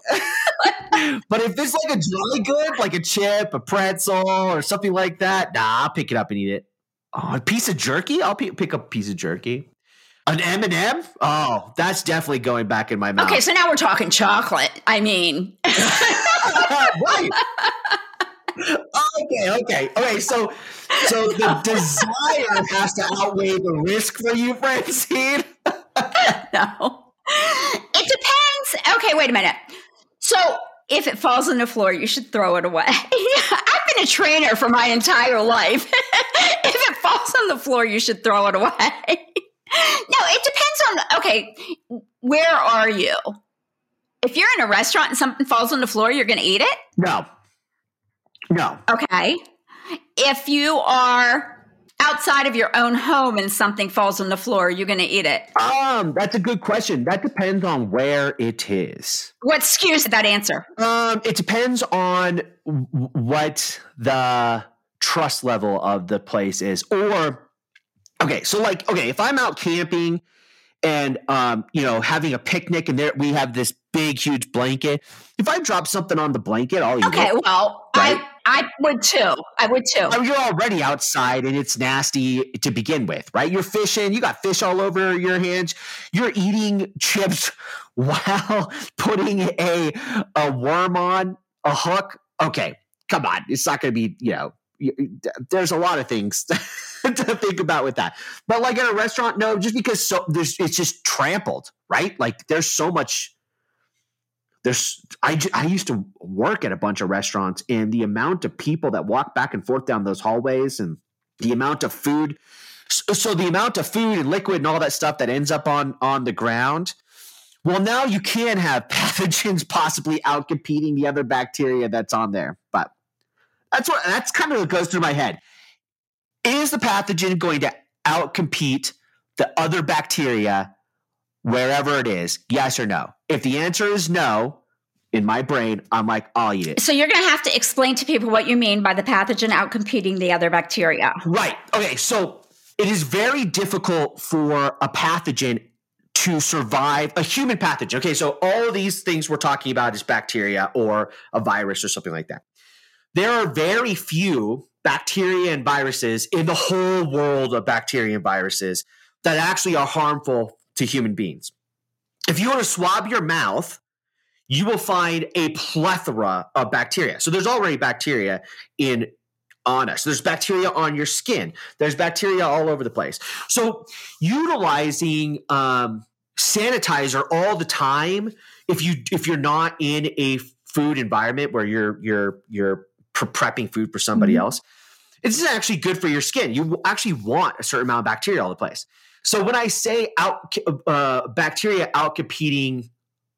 but 1.29 1.41
if 1.41 1.59
it's 1.59 1.75
like 1.85 1.97
a 1.97 2.01
dry 2.01 2.45
good, 2.45 2.79
like 2.79 2.95
a 2.95 3.01
chip, 3.01 3.55
a 3.55 3.61
pretzel, 3.61 4.29
or 4.29 4.63
something 4.63 4.93
like 4.93 5.19
that, 5.21 5.55
nah, 5.55 5.83
I'll 5.83 5.91
pick 5.91 6.11
it 6.11 6.17
up 6.17 6.31
and 6.31 6.39
eat 6.39 6.51
it. 6.53 6.67
Oh, 7.13 7.37
a 7.37 7.41
piece 7.41 7.69
of 7.69 7.77
jerky? 7.77 8.23
I'll 8.23 8.35
p- 8.35 8.51
pick 8.51 8.75
up 8.75 8.87
a 8.87 8.89
piece 8.89 9.09
of 9.09 9.17
jerky. 9.17 9.71
An 10.29 10.41
M 10.41 10.65
and 10.65 10.75
m 10.75 11.03
Oh, 11.21 11.73
that's 11.77 12.03
definitely 12.03 12.41
going 12.41 12.67
back 12.67 12.91
in 12.91 12.99
my 12.99 13.13
mouth. 13.13 13.31
Okay, 13.31 13.41
so 13.41 13.53
now 13.53 13.69
we're 13.69 13.77
talking 13.77 14.11
chocolate. 14.11 14.73
I 14.87 15.01
mean, 15.01 15.57
right. 15.65 17.31
okay, 19.23 19.51
okay, 19.63 19.89
okay. 19.97 20.21
So, 20.21 20.53
so 21.07 21.29
the 21.29 21.61
desire 21.65 22.65
has 22.71 22.93
to 22.95 23.09
outweigh 23.19 23.59
the 23.59 23.73
risk 23.87 24.19
for 24.19 24.35
you, 24.35 24.55
Francine. 24.55 25.45
no, 26.53 27.05
it 27.95 28.09
depends. 28.09 28.97
Okay, 28.97 29.15
wait 29.15 29.31
a 29.31 29.33
minute. 29.33 29.55
So, 30.27 30.59
if 30.89 31.07
it 31.07 31.21
falls 31.21 31.49
on 31.49 31.59
the 31.59 31.69
floor, 31.69 31.93
you 31.93 32.09
should 32.09 32.33
throw 32.33 32.57
it 32.57 32.65
away. 32.65 32.83
I've 32.89 33.95
been 33.95 34.03
a 34.03 34.07
trainer 34.09 34.57
for 34.57 34.69
my 34.69 34.87
entire 34.87 35.41
life. 35.41 35.87
if 36.65 36.91
it 36.91 36.97
falls 36.97 37.33
on 37.39 37.47
the 37.47 37.57
floor, 37.57 37.85
you 37.85 38.01
should 38.01 38.25
throw 38.25 38.49
it 38.49 38.57
away. 38.57 38.67
no, 39.09 39.13
it 39.13 40.43
depends 40.43 40.83
on. 40.89 41.19
Okay, 41.19 41.57
where 42.23 42.57
are 42.57 42.91
you? 42.91 43.15
If 44.25 44.37
you're 44.37 44.49
in 44.59 44.65
a 44.65 44.67
restaurant 44.67 45.11
and 45.11 45.17
something 45.17 45.47
falls 45.47 45.73
on 45.73 45.79
the 45.79 45.87
floor, 45.87 46.11
you're 46.11 46.25
going 46.25 46.41
to 46.41 46.45
eat 46.45 46.61
it? 46.61 46.79
No. 46.97 47.25
No. 48.51 48.77
Okay. 48.91 49.37
If 50.17 50.49
you 50.49 50.77
are 50.79 51.56
outside 52.07 52.47
of 52.47 52.55
your 52.55 52.75
own 52.77 52.95
home 52.95 53.39
and 53.39 53.51
something 53.51 53.89
falls 53.89 54.21
on 54.21 54.29
the 54.29 54.37
floor, 54.37 54.71
you're 54.71 54.87
going 54.87 54.99
to 54.99 55.05
eat 55.05 55.27
it? 55.27 55.43
Um, 55.57 56.15
that's 56.17 56.35
a 56.35 56.39
good 56.39 56.61
question. 56.61 57.05
That 57.05 57.23
depends 57.23 57.65
on 57.65 57.91
where 57.91 58.35
it 58.39 58.71
is. 58.71 59.33
What 59.43 59.63
skews 59.63 60.09
that 60.09 60.25
answer? 60.25 60.67
Um, 60.79 61.21
it 61.25 61.37
depends 61.37 61.83
on 61.83 62.43
what 62.65 63.81
the 63.99 64.65
trust 65.01 65.45
level 65.45 65.81
of 65.81 66.07
the 66.07 66.19
place 66.19 66.63
is, 66.63 66.85
or 66.91 67.51
okay, 68.23 68.43
so 68.45 68.61
like 68.63 68.89
okay, 68.91 69.09
if 69.09 69.21
I'm 69.21 69.39
out 69.39 69.59
camping 69.59 70.21
and 70.83 71.19
um, 71.29 71.65
you 71.73 71.83
know, 71.83 72.01
having 72.01 72.35
a 72.35 72.39
picnic, 72.39 72.89
and 72.89 72.99
there 72.99 73.13
we 73.17 73.33
have 73.33 73.55
this 73.55 73.73
big, 73.93 74.19
huge 74.19 74.53
blanket. 74.53 75.03
If 75.39 75.49
I 75.49 75.59
drop 75.61 75.87
something 75.87 76.19
on 76.19 76.33
the 76.33 76.39
blanket, 76.39 76.83
I'll 76.83 76.99
eat 76.99 77.07
okay, 77.07 77.27
it. 77.27 77.33
Okay, 77.33 77.41
well, 77.45 77.89
right? 77.97 78.19
I 78.19 78.29
I 78.47 78.69
would 78.79 79.03
too. 79.03 79.35
I 79.59 79.67
would 79.67 79.85
too. 79.93 80.09
You're 80.23 80.37
already 80.37 80.81
outside 80.81 81.45
and 81.45 81.57
it's 81.57 81.77
nasty 81.77 82.45
to 82.53 82.71
begin 82.71 83.07
with, 83.07 83.29
right? 83.35 83.51
You're 83.51 83.65
fishing, 83.65 84.13
you 84.13 84.21
got 84.21 84.41
fish 84.41 84.63
all 84.63 84.81
over 84.81 85.19
your 85.19 85.41
hands. 85.41 85.75
You're 86.13 86.31
eating 86.35 86.93
chips 87.01 87.51
while 87.97 88.73
putting 88.97 89.41
a 89.41 89.93
a 90.37 90.53
worm 90.53 90.97
on 90.97 91.37
a 91.65 91.75
hook. 91.75 92.19
Okay, 92.41 92.77
come 93.09 93.27
on, 93.27 93.45
it's 93.49 93.67
not 93.67 93.81
going 93.81 93.93
to 93.93 94.01
be 94.01 94.17
you 94.21 94.33
know. 94.33 94.53
There's 95.51 95.71
a 95.71 95.77
lot 95.77 95.99
of 95.99 96.07
things 96.07 96.45
to 97.03 97.13
think 97.15 97.61
about 97.61 97.83
with 97.83 97.97
that. 97.97 98.15
But 98.47 98.61
like 98.61 98.79
at 98.79 98.93
a 98.93 98.95
restaurant, 98.95 99.39
no, 99.39 99.59
just 99.59 99.75
because 99.75 100.07
so 100.07 100.25
there's 100.29 100.55
it's 100.61 100.77
just 100.77 101.05
trampled, 101.05 101.71
right? 101.89 102.19
Like 102.21 102.47
there's 102.47 102.71
so 102.71 102.93
much 102.93 103.36
there's 104.67 105.01
I, 105.23 105.39
I 105.55 105.67
used 105.67 105.87
to 105.87 106.05
work 106.21 106.65
at 106.65 106.73
a 106.73 106.77
bunch 106.77 107.01
of 107.01 107.09
restaurants 107.09 107.63
and 107.69 107.93
the 107.93 108.03
amount 108.03 108.45
of 108.45 108.59
people 108.59 108.91
that 108.91 109.07
walk 109.07 109.35
back 109.35 109.55
and 109.55 109.65
forth 109.65 109.87
down 109.87 110.05
those 110.05 110.21
hallways 110.21 110.81
and 110.81 110.97
the 111.39 111.53
amount 111.53 111.85
of 111.85 111.93
food 111.93 112.37
so, 112.89 113.13
so 113.13 113.35
the 113.35 113.47
amount 113.47 113.79
of 113.79 113.87
food 113.87 114.19
and 114.19 114.31
liquid 114.31 114.59
and 114.59 114.67
all 114.67 114.81
that 114.81 114.93
stuff 114.93 115.19
that 115.19 115.29
ends 115.29 115.51
up 115.51 115.69
on 115.69 115.95
on 116.03 116.25
the 116.25 116.33
ground 116.33 116.95
well 117.65 117.81
now 117.81 118.05
you 118.05 118.21
can 118.21 118.59
have 118.59 118.89
pathogens 118.89 119.67
possibly 119.69 120.23
out 120.25 120.49
competing 120.49 120.97
the 120.97 121.07
other 121.07 121.23
bacteria 121.23 121.89
that's 121.89 122.13
on 122.13 122.33
there 122.33 122.59
but 122.73 122.91
that's 123.73 123.89
what 123.89 124.05
that's 124.05 124.31
kind 124.31 124.53
of 124.53 124.61
what 124.61 124.69
goes 124.69 124.89
through 124.89 125.01
my 125.01 125.13
head. 125.13 125.41
Is 126.45 126.71
the 126.71 126.79
pathogen 126.79 127.39
going 127.39 127.61
to 127.61 127.75
outcompete 128.07 128.93
the 129.37 129.53
other 129.61 129.83
bacteria 129.83 130.75
wherever 131.47 131.99
it 132.01 132.09
is? 132.09 132.41
Yes 132.51 132.81
or 132.81 132.87
no? 132.87 133.11
If 133.29 133.45
the 133.45 133.59
answer 133.59 133.87
is 133.87 134.11
no, 134.11 134.63
in 135.13 135.25
my 135.25 135.43
brain, 135.43 135.81
I'm 135.93 136.07
like, 136.07 136.27
I'll 136.35 136.53
eat 136.53 136.67
it. 136.67 136.81
So 136.81 136.91
you're 136.91 137.07
going 137.07 137.23
to 137.23 137.29
have 137.29 137.43
to 137.45 137.55
explain 137.55 137.95
to 137.97 138.05
people 138.05 138.31
what 138.31 138.49
you 138.49 138.57
mean 138.57 138.83
by 138.83 138.95
the 138.95 139.05
pathogen 139.05 139.51
outcompeting 139.51 140.19
the 140.19 140.33
other 140.33 140.51
bacteria. 140.51 141.15
Right. 141.25 141.55
Okay. 141.73 141.95
So 141.95 142.43
it 142.79 142.89
is 142.89 143.05
very 143.05 143.45
difficult 143.45 144.21
for 144.21 144.77
a 144.81 144.89
pathogen 144.89 145.63
to 146.15 146.41
survive 146.41 147.13
a 147.17 147.23
human 147.23 147.59
pathogen. 147.59 147.99
Okay. 147.99 148.15
So 148.15 148.39
all 148.43 148.69
of 148.69 148.75
these 148.75 149.03
things 149.03 149.31
we're 149.31 149.37
talking 149.37 149.71
about 149.71 149.95
is 149.95 150.03
bacteria 150.03 150.73
or 150.75 151.13
a 151.33 151.39
virus 151.39 151.85
or 151.85 151.89
something 151.89 152.13
like 152.13 152.27
that. 152.29 152.43
There 153.15 153.31
are 153.31 153.47
very 153.47 153.95
few 153.95 154.67
bacteria 154.83 155.53
and 155.53 155.65
viruses 155.65 156.27
in 156.33 156.47
the 156.47 156.55
whole 156.55 157.09
world 157.09 157.55
of 157.55 157.65
bacteria 157.65 158.17
and 158.17 158.25
viruses 158.25 158.85
that 159.23 159.39
actually 159.39 159.77
are 159.77 159.87
harmful 159.87 160.56
to 160.77 160.85
human 160.85 161.15
beings. 161.15 161.53
If 162.29 162.41
you 162.41 162.51
were 162.51 162.59
to 162.59 162.65
swab 162.65 163.07
your 163.09 163.23
mouth, 163.23 163.81
you 164.49 164.65
will 164.65 164.79
find 164.79 165.27
a 165.35 165.51
plethora 165.51 166.49
of 166.55 166.71
bacteria. 166.71 167.21
So 167.21 167.31
there's 167.31 167.47
already 167.47 167.77
bacteria 167.77 168.43
in 168.79 169.07
on 169.65 169.89
us. 169.89 170.05
There's 170.05 170.21
bacteria 170.21 170.71
on 170.71 170.95
your 170.95 171.07
skin. 171.07 171.53
There's 171.79 171.97
bacteria 171.97 172.47
all 172.47 172.69
over 172.69 172.85
the 172.85 172.91
place. 172.91 173.19
So 173.49 173.85
utilizing 174.21 175.41
um, 175.49 176.05
sanitizer 176.39 177.25
all 177.31 177.57
the 177.57 177.65
time, 177.65 178.33
if 178.69 178.83
you 178.83 178.95
if 179.11 179.27
you're 179.27 179.37
not 179.37 179.75
in 179.81 180.11
a 180.17 180.39
food 180.67 180.99
environment 180.99 181.53
where 181.53 181.65
you're 181.65 181.99
you're 182.03 182.39
you're 182.49 182.87
prepping 183.15 183.73
food 183.73 183.93
for 183.93 183.99
somebody 183.99 184.35
mm-hmm. 184.35 184.43
else, 184.43 184.61
it's 185.23 185.45
actually 185.45 185.79
good 185.79 186.01
for 186.01 186.09
your 186.09 186.21
skin. 186.21 186.55
You 186.55 186.81
actually 186.85 187.15
want 187.15 187.57
a 187.59 187.63
certain 187.63 187.87
amount 187.87 188.01
of 188.01 188.05
bacteria 188.05 188.43
all 188.43 188.51
the 188.51 188.57
place. 188.57 188.87
So 189.27 189.43
when 189.43 189.57
I 189.57 189.67
say 189.67 190.13
out 190.19 190.55
uh, 190.87 191.27
bacteria 191.27 191.91
outcompeting 191.93 192.91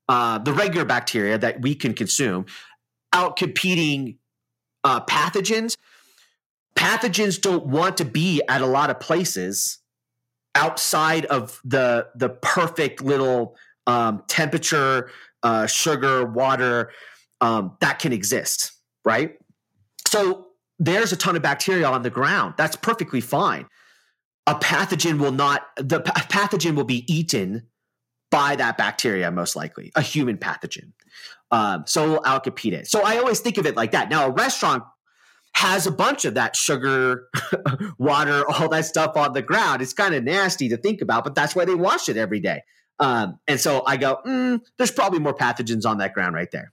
uh, 0.06 0.38
the 0.38 0.52
regular 0.52 0.84
bacteria 0.84 1.38
that 1.38 1.62
we 1.62 1.74
can 1.74 1.94
consume, 1.94 2.44
outcompeting 3.14 4.18
uh, 4.84 5.00
pathogens, 5.06 5.76
pathogens 6.76 7.40
don't 7.40 7.66
want 7.66 7.96
to 7.96 8.04
be 8.04 8.42
at 8.48 8.60
a 8.60 8.66
lot 8.66 8.90
of 8.90 9.00
places 9.00 9.78
outside 10.54 11.24
of 11.26 11.58
the 11.64 12.08
the 12.14 12.28
perfect 12.28 13.02
little 13.02 13.56
um, 13.86 14.24
temperature, 14.28 15.10
uh, 15.42 15.66
sugar, 15.66 16.26
water 16.26 16.92
um, 17.40 17.78
that 17.80 17.98
can 17.98 18.12
exist, 18.12 18.72
right? 19.06 19.38
So 20.06 20.48
there's 20.78 21.12
a 21.12 21.16
ton 21.16 21.34
of 21.34 21.40
bacteria 21.40 21.88
on 21.88 22.02
the 22.02 22.10
ground. 22.10 22.54
That's 22.58 22.76
perfectly 22.76 23.22
fine 23.22 23.66
a 24.48 24.54
pathogen 24.54 25.18
will 25.18 25.32
not 25.32 25.66
the 25.76 26.00
pathogen 26.00 26.74
will 26.74 26.84
be 26.84 27.04
eaten 27.12 27.66
by 28.30 28.56
that 28.56 28.78
bacteria 28.78 29.30
most 29.30 29.54
likely 29.54 29.92
a 29.94 30.02
human 30.02 30.38
pathogen. 30.38 30.92
Um, 31.50 31.84
so 31.86 32.10
we'll 32.10 32.22
outcompete 32.22 32.72
it 32.72 32.86
so 32.86 33.02
i 33.02 33.16
always 33.16 33.40
think 33.40 33.58
of 33.58 33.66
it 33.66 33.76
like 33.76 33.92
that. 33.92 34.08
Now 34.10 34.26
a 34.26 34.30
restaurant 34.30 34.82
has 35.54 35.86
a 35.86 35.90
bunch 35.90 36.24
of 36.24 36.34
that 36.34 36.56
sugar 36.56 37.28
water 37.98 38.44
all 38.50 38.68
that 38.70 38.86
stuff 38.86 39.16
on 39.16 39.34
the 39.34 39.42
ground. 39.42 39.82
It's 39.82 39.92
kind 39.92 40.14
of 40.14 40.24
nasty 40.24 40.68
to 40.70 40.78
think 40.78 41.02
about 41.02 41.24
but 41.24 41.34
that's 41.34 41.54
why 41.54 41.66
they 41.66 41.74
wash 41.74 42.08
it 42.08 42.16
every 42.16 42.40
day. 42.40 42.62
Um, 43.00 43.38
and 43.46 43.60
so 43.60 43.82
i 43.86 43.96
go 43.98 44.18
mm, 44.26 44.60
there's 44.78 44.90
probably 44.90 45.20
more 45.20 45.34
pathogens 45.34 45.84
on 45.84 45.98
that 45.98 46.14
ground 46.14 46.34
right 46.34 46.50
there. 46.50 46.72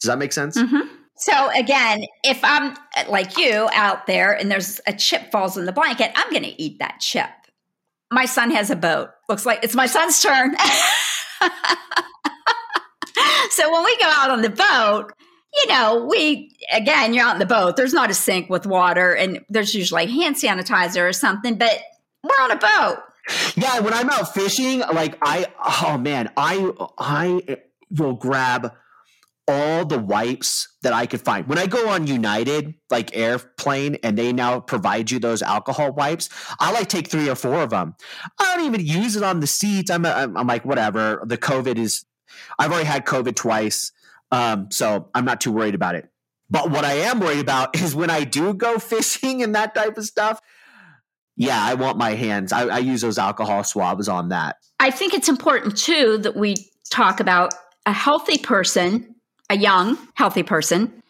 Does 0.00 0.08
that 0.08 0.18
make 0.18 0.32
sense? 0.32 0.56
Mm-hmm. 0.56 1.01
So 1.16 1.50
again, 1.54 2.04
if 2.24 2.40
I'm 2.42 2.76
like 3.08 3.38
you 3.38 3.68
out 3.72 4.06
there 4.06 4.32
and 4.32 4.50
there's 4.50 4.80
a 4.86 4.92
chip 4.92 5.30
falls 5.30 5.56
in 5.56 5.66
the 5.66 5.72
blanket, 5.72 6.10
I'm 6.14 6.30
going 6.30 6.42
to 6.42 6.62
eat 6.62 6.78
that 6.80 6.98
chip. 7.00 7.30
My 8.10 8.24
son 8.24 8.50
has 8.50 8.70
a 8.70 8.76
boat. 8.76 9.10
Looks 9.28 9.46
like 9.46 9.62
it's 9.62 9.74
my 9.74 9.86
son's 9.86 10.20
turn. 10.20 10.56
so 13.50 13.72
when 13.72 13.84
we 13.84 13.96
go 13.98 14.06
out 14.06 14.30
on 14.30 14.42
the 14.42 14.50
boat, 14.50 15.12
you 15.54 15.66
know, 15.68 16.06
we 16.10 16.56
again, 16.72 17.14
you're 17.14 17.24
out 17.24 17.34
in 17.34 17.38
the 17.38 17.46
boat. 17.46 17.76
There's 17.76 17.92
not 17.92 18.10
a 18.10 18.14
sink 18.14 18.50
with 18.50 18.66
water, 18.66 19.14
and 19.14 19.40
there's 19.48 19.74
usually 19.74 20.06
hand 20.06 20.36
sanitizer 20.36 21.08
or 21.08 21.12
something. 21.12 21.56
But 21.56 21.78
we're 22.22 22.42
on 22.42 22.50
a 22.50 22.56
boat. 22.56 22.98
Yeah, 23.54 23.80
when 23.80 23.92
I'm 23.92 24.10
out 24.10 24.34
fishing, 24.34 24.80
like 24.80 25.16
I, 25.22 25.46
oh 25.82 25.98
man, 25.98 26.30
I 26.36 26.72
I 26.98 27.58
will 27.90 28.14
grab 28.14 28.72
all 29.52 29.84
the 29.84 29.98
wipes 29.98 30.68
that 30.82 30.92
I 30.92 31.06
could 31.06 31.20
find. 31.20 31.46
When 31.46 31.58
I 31.58 31.66
go 31.66 31.88
on 31.88 32.06
United, 32.06 32.74
like 32.90 33.16
airplane, 33.16 33.96
and 34.02 34.16
they 34.16 34.32
now 34.32 34.60
provide 34.60 35.10
you 35.10 35.18
those 35.18 35.42
alcohol 35.42 35.92
wipes, 35.92 36.28
I 36.58 36.72
like 36.72 36.88
take 36.88 37.08
three 37.08 37.28
or 37.28 37.34
four 37.34 37.62
of 37.62 37.70
them. 37.70 37.94
I 38.40 38.56
don't 38.56 38.66
even 38.66 38.84
use 38.84 39.16
it 39.16 39.22
on 39.22 39.40
the 39.40 39.46
seats. 39.46 39.90
I'm, 39.90 40.04
I'm, 40.06 40.36
I'm 40.36 40.46
like, 40.46 40.64
whatever. 40.64 41.22
The 41.26 41.38
COVID 41.38 41.78
is, 41.78 42.04
I've 42.58 42.70
already 42.70 42.86
had 42.86 43.04
COVID 43.04 43.36
twice. 43.36 43.92
Um, 44.30 44.70
so 44.70 45.10
I'm 45.14 45.24
not 45.24 45.40
too 45.40 45.52
worried 45.52 45.74
about 45.74 45.94
it. 45.94 46.08
But 46.50 46.70
what 46.70 46.84
I 46.84 46.92
am 46.94 47.20
worried 47.20 47.40
about 47.40 47.76
is 47.80 47.94
when 47.94 48.10
I 48.10 48.24
do 48.24 48.54
go 48.54 48.78
fishing 48.78 49.42
and 49.42 49.54
that 49.54 49.74
type 49.74 49.96
of 49.98 50.04
stuff. 50.04 50.40
Yeah, 51.36 51.62
I 51.62 51.74
want 51.74 51.96
my 51.96 52.10
hands. 52.10 52.52
I, 52.52 52.66
I 52.66 52.78
use 52.78 53.00
those 53.00 53.18
alcohol 53.18 53.64
swabs 53.64 54.08
on 54.08 54.28
that. 54.28 54.56
I 54.80 54.90
think 54.90 55.14
it's 55.14 55.28
important 55.28 55.78
too 55.78 56.18
that 56.18 56.36
we 56.36 56.56
talk 56.90 57.20
about 57.20 57.54
a 57.86 57.92
healthy 57.92 58.38
person 58.38 59.11
a 59.52 59.56
young, 59.56 59.98
healthy 60.14 60.42
person 60.42 61.02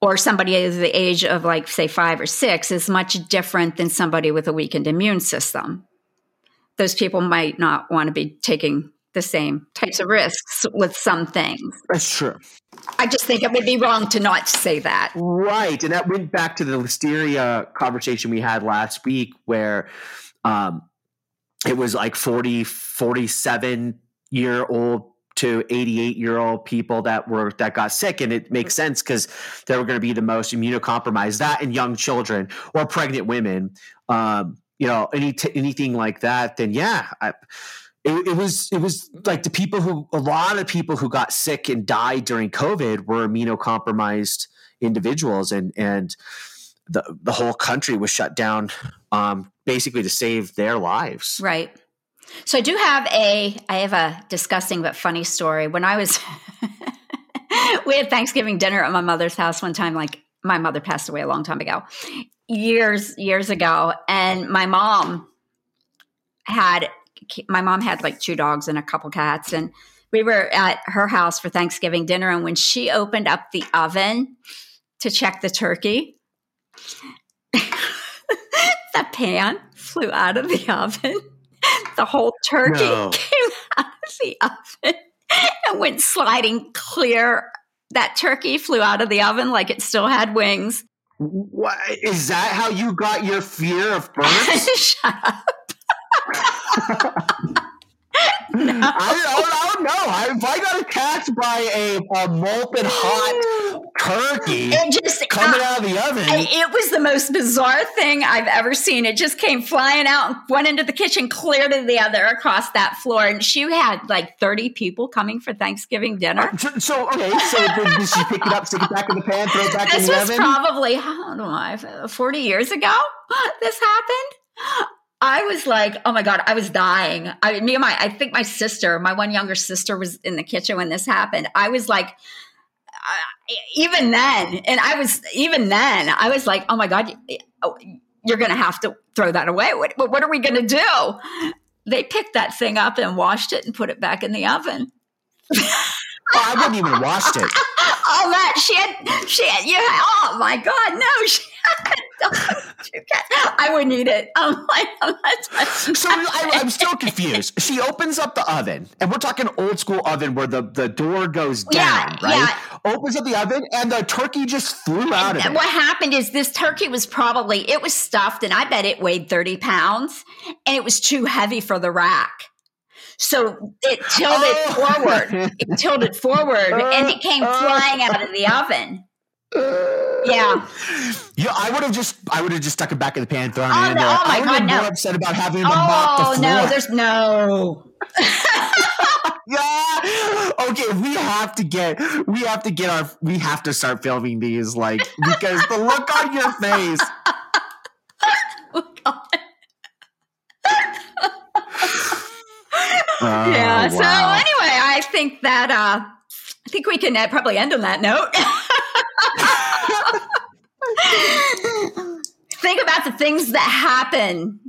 or 0.00 0.16
somebody 0.16 0.56
is 0.56 0.78
the 0.78 0.88
age 0.88 1.24
of 1.24 1.44
like 1.44 1.68
say 1.68 1.86
5 1.86 2.20
or 2.22 2.26
6 2.26 2.70
is 2.70 2.90
much 2.90 3.14
different 3.28 3.76
than 3.76 3.90
somebody 3.90 4.30
with 4.30 4.48
a 4.48 4.52
weakened 4.52 4.86
immune 4.86 5.20
system. 5.20 5.84
Those 6.78 6.94
people 6.94 7.20
might 7.20 7.58
not 7.58 7.90
want 7.90 8.08
to 8.08 8.12
be 8.12 8.30
taking 8.42 8.90
the 9.14 9.22
same 9.22 9.66
types 9.74 10.00
of 10.00 10.08
risks 10.08 10.64
with 10.72 10.96
some 10.96 11.26
things. 11.26 11.74
That's 11.90 12.10
true. 12.16 12.38
I 12.98 13.06
just 13.06 13.26
think 13.26 13.42
it 13.42 13.52
would 13.52 13.66
be 13.66 13.76
wrong 13.76 14.08
to 14.08 14.20
not 14.20 14.48
say 14.48 14.78
that. 14.78 15.12
Right. 15.14 15.80
And 15.82 15.92
that 15.92 16.08
went 16.08 16.32
back 16.32 16.56
to 16.56 16.64
the 16.64 16.78
listeria 16.78 17.72
conversation 17.74 18.30
we 18.30 18.40
had 18.40 18.62
last 18.62 19.04
week 19.04 19.34
where 19.44 19.88
um, 20.44 20.82
it 21.66 21.76
was 21.76 21.94
like 21.94 22.16
40, 22.16 22.64
47 22.64 24.00
year 24.30 24.64
old 24.64 25.11
to 25.36 25.64
88 25.70 26.16
year 26.16 26.38
old 26.38 26.64
people 26.64 27.02
that 27.02 27.28
were 27.28 27.52
that 27.58 27.74
got 27.74 27.92
sick 27.92 28.20
and 28.20 28.32
it 28.32 28.50
makes 28.50 28.74
sense 28.74 29.02
because 29.02 29.28
they 29.66 29.76
were 29.76 29.84
going 29.84 29.96
to 29.96 30.00
be 30.00 30.12
the 30.12 30.22
most 30.22 30.52
immunocompromised 30.52 31.38
that 31.38 31.62
and 31.62 31.74
young 31.74 31.96
children 31.96 32.48
or 32.74 32.86
pregnant 32.86 33.26
women 33.26 33.70
um, 34.08 34.56
you 34.78 34.86
know 34.86 35.08
any 35.14 35.32
t- 35.32 35.50
anything 35.54 35.94
like 35.94 36.20
that 36.20 36.56
then 36.56 36.72
yeah 36.72 37.08
I, 37.20 37.32
it, 38.04 38.28
it, 38.28 38.36
was 38.36 38.68
it 38.72 38.78
was 38.78 39.10
like 39.26 39.44
the 39.44 39.50
people 39.50 39.80
who 39.80 40.08
a 40.12 40.18
lot 40.18 40.58
of 40.58 40.66
people 40.66 40.96
who 40.96 41.08
got 41.08 41.32
sick 41.32 41.68
and 41.68 41.86
died 41.86 42.24
during 42.24 42.50
COVID 42.50 43.06
were 43.06 43.28
immunocompromised 43.28 44.48
individuals, 44.80 45.52
and 45.52 45.72
and 45.76 46.16
the 46.88 47.16
the 47.22 47.32
whole 47.32 47.54
country 47.54 47.96
was 47.96 48.10
shut 48.10 48.34
down, 48.34 48.70
um, 49.12 49.52
basically 49.64 50.02
to 50.02 50.10
save 50.10 50.54
their 50.56 50.78
lives. 50.78 51.40
Right. 51.40 51.70
So 52.44 52.58
I 52.58 52.60
do 52.60 52.76
have 52.76 53.06
a 53.06 53.56
I 53.68 53.78
have 53.78 53.92
a 53.92 54.22
disgusting 54.28 54.82
but 54.82 54.96
funny 54.96 55.24
story. 55.24 55.68
When 55.68 55.84
I 55.84 55.96
was 55.96 56.18
we 57.86 57.96
had 57.96 58.10
Thanksgiving 58.10 58.58
dinner 58.58 58.82
at 58.82 58.92
my 58.92 59.00
mother's 59.00 59.34
house 59.34 59.62
one 59.62 59.72
time, 59.72 59.94
like 59.94 60.22
my 60.44 60.58
mother 60.58 60.80
passed 60.80 61.08
away 61.08 61.20
a 61.20 61.26
long 61.26 61.44
time 61.44 61.60
ago. 61.60 61.82
Years, 62.48 63.16
years 63.16 63.50
ago. 63.50 63.94
And 64.08 64.48
my 64.48 64.66
mom 64.66 65.28
had 66.44 66.88
my 67.48 67.60
mom 67.60 67.80
had 67.80 68.02
like 68.02 68.18
two 68.18 68.34
dogs 68.34 68.66
and 68.68 68.76
a 68.76 68.82
couple 68.82 69.08
cats 69.10 69.52
and 69.52 69.72
we 70.12 70.22
were 70.22 70.52
at 70.52 70.80
her 70.86 71.06
house 71.06 71.38
for 71.38 71.48
Thanksgiving 71.48 72.04
dinner 72.04 72.28
and 72.28 72.42
when 72.42 72.56
she 72.56 72.90
opened 72.90 73.28
up 73.28 73.52
the 73.52 73.64
oven 73.72 74.36
to 75.00 75.08
check 75.08 75.40
the 75.40 75.48
turkey 75.48 76.18
the 77.52 79.06
pan 79.12 79.56
flew 79.74 80.10
out 80.10 80.36
of 80.36 80.48
the 80.48 80.68
oven 80.72 81.16
the 81.96 82.04
whole 82.04 82.34
turkey 82.44 82.80
no. 82.80 83.10
came 83.12 83.50
out 83.78 83.86
of 83.86 84.18
the 84.22 84.36
oven 84.40 85.00
and 85.68 85.80
went 85.80 86.00
sliding 86.00 86.70
clear. 86.72 87.50
That 87.90 88.16
turkey 88.16 88.58
flew 88.58 88.80
out 88.80 89.02
of 89.02 89.08
the 89.08 89.22
oven 89.22 89.50
like 89.50 89.70
it 89.70 89.82
still 89.82 90.06
had 90.06 90.34
wings. 90.34 90.84
What 91.18 91.78
is 92.02 92.28
that 92.28 92.52
how 92.52 92.70
you 92.70 92.94
got 92.94 93.24
your 93.24 93.42
fear 93.42 93.92
of 93.92 94.12
birds? 94.14 94.68
Shut 94.76 95.14
up 95.22 95.44
no. 98.54 98.80
I, 98.82 99.72
don't 99.74 99.84
know. 99.84 99.90
I, 99.90 100.28
if 100.36 100.44
I 100.44 100.58
got 100.58 100.80
attacked 100.80 101.34
by 101.34 101.70
a, 101.74 101.96
a 101.98 102.28
molten 102.28 102.86
hot 102.86 103.82
turkey 103.98 104.70
it 104.72 105.02
just, 105.02 105.28
coming 105.28 105.60
uh, 105.60 105.64
out 105.64 105.78
of 105.78 105.90
the 105.90 106.08
oven. 106.08 106.24
It 106.28 106.72
was 106.72 106.90
the 106.90 107.00
most 107.00 107.32
bizarre 107.32 107.84
thing 107.96 108.24
I've 108.24 108.46
ever 108.46 108.74
seen. 108.74 109.06
It 109.06 109.16
just 109.16 109.38
came 109.38 109.62
flying 109.62 110.06
out 110.06 110.30
and 110.30 110.36
went 110.48 110.68
into 110.68 110.82
the 110.82 110.92
kitchen, 110.92 111.28
clear 111.28 111.68
to 111.68 111.84
the 111.84 111.98
other 111.98 112.24
across 112.24 112.70
that 112.72 112.96
floor. 113.02 113.26
And 113.26 113.42
she 113.42 113.62
had 113.62 114.00
like 114.08 114.38
30 114.38 114.70
people 114.70 115.08
coming 115.08 115.40
for 115.40 115.52
Thanksgiving 115.54 116.18
dinner. 116.18 116.50
Uh, 116.52 116.56
so, 116.56 116.78
so, 116.78 117.08
okay. 117.08 117.30
So 117.30 117.58
did, 117.58 118.08
she 118.08 118.24
pick 118.24 118.46
it 118.46 118.52
up, 118.52 118.66
stick 118.66 118.82
it 118.82 118.90
back 118.90 119.08
in 119.08 119.16
the 119.16 119.22
pan, 119.22 119.48
throw 119.48 119.62
it 119.62 119.72
back 119.72 119.90
this 119.90 120.02
in 120.02 120.06
the 120.06 120.20
oven? 120.20 120.28
This 120.28 120.38
was 120.38 120.38
probably, 120.38 120.96
I 120.96 121.00
don't 121.00 122.00
know, 122.02 122.08
40 122.08 122.38
years 122.38 122.70
ago 122.70 123.00
this 123.60 123.78
happened. 123.78 124.88
I 125.24 125.44
was 125.44 125.68
like, 125.68 125.96
oh 126.04 126.12
my 126.12 126.22
God, 126.22 126.42
I 126.46 126.54
was 126.54 126.68
dying. 126.68 127.30
I 127.42 127.60
me 127.60 127.76
and 127.76 127.80
my 127.80 127.96
I 127.96 128.08
think 128.08 128.32
my 128.32 128.42
sister, 128.42 128.98
my 128.98 129.12
one 129.12 129.30
younger 129.30 129.54
sister 129.54 129.96
was 129.96 130.16
in 130.16 130.34
the 130.34 130.42
kitchen 130.42 130.76
when 130.76 130.88
this 130.88 131.06
happened. 131.06 131.48
I 131.54 131.68
was 131.68 131.88
like 131.88 132.08
uh, 132.08 133.54
even 133.76 134.10
then, 134.10 134.56
and 134.56 134.80
I 134.80 134.96
was 134.96 135.22
even 135.32 135.68
then, 135.68 136.08
I 136.08 136.28
was 136.28 136.46
like, 136.46 136.64
oh 136.68 136.76
my 136.76 136.88
God, 136.88 137.14
oh, 137.62 137.78
you're 138.24 138.36
going 138.36 138.50
to 138.50 138.56
have 138.56 138.80
to 138.80 138.96
throw 139.14 139.30
that 139.30 139.48
away. 139.48 139.74
What, 139.74 139.94
what 139.96 140.22
are 140.22 140.30
we 140.30 140.38
going 140.38 140.66
to 140.66 140.66
do? 140.66 141.52
They 141.86 142.04
picked 142.04 142.34
that 142.34 142.56
thing 142.58 142.78
up 142.78 142.98
and 142.98 143.16
washed 143.16 143.52
it 143.52 143.64
and 143.64 143.74
put 143.74 143.90
it 143.90 144.00
back 144.00 144.22
in 144.22 144.32
the 144.32 144.46
oven. 144.46 144.92
Oh, 146.34 146.44
I 146.44 146.54
wouldn't 146.54 146.76
even 146.76 147.00
watched 147.00 147.36
it. 147.36 147.42
oh, 147.80 148.30
that 148.30 148.54
she 148.58 148.74
had, 148.74 149.28
she 149.28 149.46
had, 149.46 149.64
you. 149.64 149.76
Oh 149.78 150.36
my 150.38 150.56
God, 150.56 150.92
no, 150.94 151.26
she 151.26 151.42
had 151.66 152.02
I 153.58 153.70
wouldn't 153.72 153.92
eat 153.92 154.08
it. 154.08 154.30
I'm 154.36 154.54
like, 154.66 154.88
I'm 155.00 155.14
so 155.66 156.08
I, 156.10 156.50
am 156.54 156.70
still 156.70 156.94
confused. 156.96 157.60
She 157.60 157.80
opens 157.80 158.18
up 158.18 158.34
the 158.34 158.50
oven, 158.52 158.88
and 159.00 159.10
we're 159.10 159.18
talking 159.18 159.48
old 159.56 159.78
school 159.78 160.00
oven 160.04 160.34
where 160.34 160.46
the, 160.46 160.62
the 160.62 160.88
door 160.88 161.28
goes 161.28 161.64
down, 161.64 162.16
yeah, 162.20 162.28
right? 162.28 162.56
Yeah. 162.84 162.92
Opens 162.92 163.16
up 163.16 163.24
the 163.24 163.36
oven, 163.36 163.64
and 163.72 163.90
the 163.90 164.02
turkey 164.02 164.46
just 164.46 164.76
flew 164.76 165.12
out 165.12 165.36
of 165.36 165.44
it. 165.44 165.52
What 165.52 165.68
happened 165.68 166.14
is 166.14 166.30
this 166.30 166.52
turkey 166.52 166.88
was 166.88 167.06
probably 167.06 167.68
it 167.70 167.82
was 167.82 167.94
stuffed, 167.94 168.42
and 168.42 168.52
I 168.52 168.68
bet 168.68 168.84
it 168.84 169.00
weighed 169.00 169.28
30 169.28 169.58
pounds, 169.58 170.24
and 170.66 170.76
it 170.76 170.84
was 170.84 171.00
too 171.00 171.24
heavy 171.24 171.60
for 171.60 171.78
the 171.78 171.90
rack. 171.90 172.51
So 173.18 173.74
it 173.82 174.00
tilted 174.10 174.56
oh. 174.68 174.94
forward. 174.94 175.52
It 175.58 175.68
tilted 175.78 176.16
forward 176.16 176.72
and 176.72 177.08
it 177.08 177.20
came 177.20 177.42
uh, 177.42 177.46
uh. 177.46 177.60
flying 177.60 178.02
out 178.02 178.22
of 178.22 178.32
the 178.32 178.46
oven. 178.46 179.04
Yeah. 180.24 180.66
Yeah, 181.36 181.52
I 181.54 181.70
would 181.72 181.82
have 181.82 181.92
just 181.92 182.16
I 182.30 182.42
would 182.42 182.52
have 182.52 182.60
just 182.60 182.74
stuck 182.74 182.92
it 182.92 182.98
back 182.98 183.16
in 183.16 183.22
the 183.22 183.26
pan, 183.26 183.52
thrown 183.52 183.70
oh, 183.72 183.84
it 183.84 183.90
in 183.90 183.96
there. 183.98 184.06
Oh 184.06 184.22
my 184.26 184.36
I 184.36 184.40
would 184.40 184.48
have 184.48 184.58
been 184.58 184.76
more 184.76 184.86
upset 184.86 185.16
about 185.16 185.34
having 185.34 185.62
to 185.62 185.68
oh, 185.68 185.74
mop 185.74 186.18
the 186.18 186.24
floor. 186.36 186.42
no, 186.42 186.66
there's 186.68 186.88
no. 186.88 187.92
yeah. 189.46 190.50
Okay, 190.68 190.92
we 191.00 191.14
have 191.14 191.54
to 191.56 191.64
get 191.64 192.00
we 192.26 192.40
have 192.40 192.62
to 192.62 192.70
get 192.70 192.90
our 192.90 193.10
we 193.20 193.38
have 193.38 193.62
to 193.64 193.72
start 193.72 194.02
filming 194.02 194.40
these 194.40 194.76
like 194.76 195.00
because 195.24 195.66
the 195.68 195.78
look 195.78 196.14
on 196.16 196.32
your 196.32 196.52
face. 196.54 197.00
oh 198.74 198.92
God. 199.04 199.18
Oh, 202.74 203.11
yeah. 203.22 203.82
Wow. 203.84 203.88
So 203.88 203.98
anyway, 203.98 204.78
I 204.82 205.00
think 205.10 205.40
that 205.42 205.70
uh, 205.70 206.04
I 206.04 206.70
think 206.70 206.86
we 206.86 206.98
can 206.98 207.16
uh, 207.16 207.28
probably 207.28 207.58
end 207.58 207.72
on 207.72 207.80
that 207.80 208.00
note. 208.00 208.34
think 212.60 212.82
about 212.82 213.04
the 213.04 213.12
things 213.12 213.52
that 213.52 213.60
happen 213.60 214.60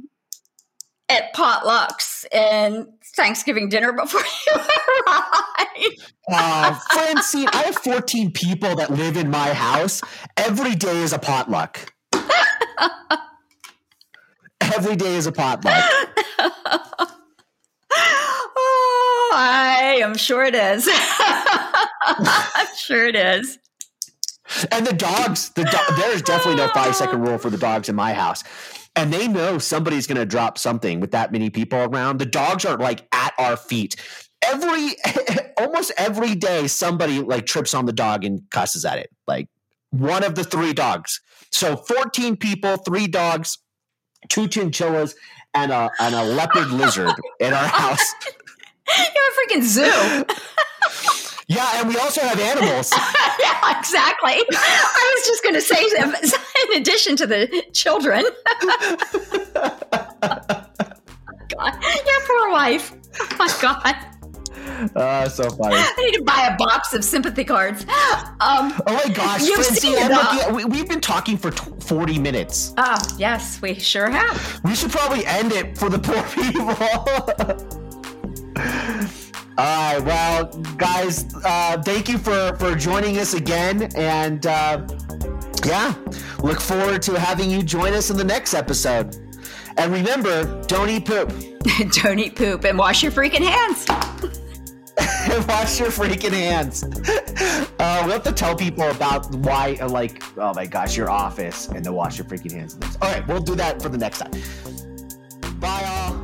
at 1.10 1.34
potlucks 1.34 2.26
and 2.32 2.88
Thanksgiving 3.16 3.70
dinner 3.70 3.94
before 3.94 4.22
you 4.48 4.54
arrive. 5.08 6.12
uh, 6.30 6.80
Francine, 6.92 7.48
I 7.54 7.64
have 7.64 7.76
14 7.76 8.32
people 8.32 8.76
that 8.76 8.90
live 8.90 9.18
in 9.18 9.30
my 9.30 9.54
house. 9.54 10.02
Every 10.38 10.76
day 10.76 11.02
is 11.02 11.14
a 11.14 11.20
potluck. 11.20 11.94
Every 14.62 14.96
day 14.96 15.16
is 15.16 15.28
a 15.28 15.32
potluck. 15.32 15.84
I 19.36 20.00
am 20.02 20.16
sure 20.16 20.44
it 20.44 20.56
is. 20.56 20.88
I'm 20.92 22.68
sure 22.78 23.08
it 23.08 23.16
is. 23.16 23.60
And 24.72 24.86
the 24.86 24.94
dogs, 24.94 25.50
the 25.50 25.64
do- 25.64 25.96
there's 25.96 26.22
definitely 26.22 26.62
no 26.62 26.70
five 26.70 26.96
second 26.96 27.22
rule 27.22 27.38
for 27.38 27.50
the 27.50 27.58
dogs 27.58 27.90
in 27.90 27.96
my 27.96 28.14
house. 28.14 28.44
And 28.96 29.12
they 29.12 29.28
know 29.28 29.58
somebody's 29.58 30.06
going 30.06 30.20
to 30.20 30.26
drop 30.26 30.58
something 30.58 31.00
with 31.00 31.12
that 31.12 31.32
many 31.32 31.50
people 31.50 31.80
around. 31.80 32.20
The 32.20 32.28
dogs 32.28 32.64
are 32.66 32.78
like 32.78 33.08
at 33.12 33.34
our 33.40 33.58
feet. 33.58 33.96
Every 34.44 34.96
almost 35.58 35.92
every 35.98 36.36
day 36.36 36.68
somebody 36.68 37.20
like 37.20 37.46
trips 37.46 37.74
on 37.74 37.86
the 37.86 37.94
dog 37.94 38.24
and 38.24 38.42
cusses 38.52 38.86
at 38.86 39.00
it. 39.00 39.10
Like 39.28 39.48
one 39.90 40.24
of 40.24 40.36
the 40.36 40.44
three 40.44 40.74
dogs. 40.74 41.22
So 41.52 41.76
14 41.76 42.38
people, 42.38 42.78
three 42.78 43.08
dogs, 43.08 43.58
two 44.30 44.48
chinchillas, 44.48 45.16
and 45.54 45.72
a 45.72 45.92
and 46.00 46.16
a 46.16 46.24
leopard 46.24 46.70
lizard 46.72 47.14
in 47.40 47.54
our 47.54 47.68
house. 47.68 48.14
You're 48.98 49.30
a 49.30 49.36
freaking 49.38 49.64
zoo. 49.64 50.26
yeah, 51.48 51.80
and 51.80 51.90
we 51.90 51.98
also 51.98 52.22
have 52.22 52.40
animals. 52.40 52.92
yeah, 53.40 53.80
exactly. 53.80 54.34
I 54.34 55.16
was 55.16 55.28
just 55.28 55.44
going 55.44 55.56
to 55.56 55.62
say, 55.62 55.84
in 56.72 56.82
addition 56.82 57.16
to 57.18 57.28
the 57.28 57.64
children. 57.74 58.26
God, 61.50 61.84
your 62.06 62.22
poor 62.28 62.52
wife. 62.52 62.94
Oh 63.20 63.36
my 63.38 63.50
God. 63.62 63.96
Uh, 64.96 65.30
so 65.30 65.50
funny. 65.50 65.76
I 65.76 65.94
need 65.98 66.18
to 66.18 66.24
buy 66.24 66.50
a 66.52 66.58
box 66.58 66.94
of 66.94 67.04
sympathy 67.04 67.44
cards. 67.44 67.84
Um, 67.84 68.74
oh 68.88 68.94
my 69.06 69.14
gosh, 69.14 69.48
Francine, 69.48 70.56
we, 70.56 70.66
we've 70.66 70.88
been 70.88 71.02
talking 71.02 71.38
for 71.38 71.52
t- 71.52 71.72
40 71.82 72.20
minutes. 72.20 72.74
Oh, 72.78 72.98
yes, 73.18 73.62
we 73.62 73.76
sure 73.76 74.10
have. 74.10 74.62
We 74.64 74.76
should 74.76 74.92
probably 74.92 75.26
end 75.26 75.52
it 75.52 75.78
for 75.78 75.90
the 75.90 76.00
poor 76.00 76.24
people. 76.24 77.83
All 79.56 79.66
right, 79.66 80.04
well, 80.04 80.46
guys, 80.78 81.34
uh, 81.46 81.82
thank 81.84 82.10
you 82.10 82.18
for 82.18 82.56
for 82.58 82.74
joining 82.76 83.20
us 83.20 83.34
again, 83.34 83.84
and 83.96 84.48
uh, 84.48 84.86
yeah, 85.64 85.94
look 86.42 86.60
forward 86.60 87.02
to 87.04 87.20
having 87.20 87.52
you 87.52 87.62
join 87.62 87.94
us 87.94 88.10
in 88.10 88.18
the 88.18 88.24
next 88.24 88.54
episode. 88.54 89.16
And 89.78 89.92
remember, 89.92 90.62
don't 90.64 90.90
eat 90.90 91.06
poop. 91.06 91.32
don't 92.04 92.20
eat 92.20 92.36
poop 92.36 92.64
and 92.64 92.78
wash 92.78 93.04
your 93.04 93.12
freaking 93.12 93.42
hands. 93.42 93.86
wash 95.48 95.80
your 95.80 95.90
freaking 95.90 96.32
hands. 96.32 96.84
Uh, 97.80 98.04
we 98.06 98.12
have 98.12 98.24
to 98.24 98.32
tell 98.32 98.56
people 98.56 98.90
about 98.90 99.34
why, 99.36 99.78
like, 99.88 100.24
oh 100.38 100.54
my 100.54 100.66
gosh, 100.66 100.96
your 100.96 101.10
office 101.10 101.68
and 101.70 101.84
to 101.84 101.92
wash 101.92 102.18
your 102.18 102.26
freaking 102.26 102.52
hands. 102.52 102.78
All 103.02 103.12
right, 103.12 103.28
we'll 103.28 103.42
do 103.42 103.56
that 103.56 103.82
for 103.82 103.90
the 103.90 103.98
next 103.98 104.20
time. 104.20 104.32
Bye, 105.60 105.84
all. 105.86 106.23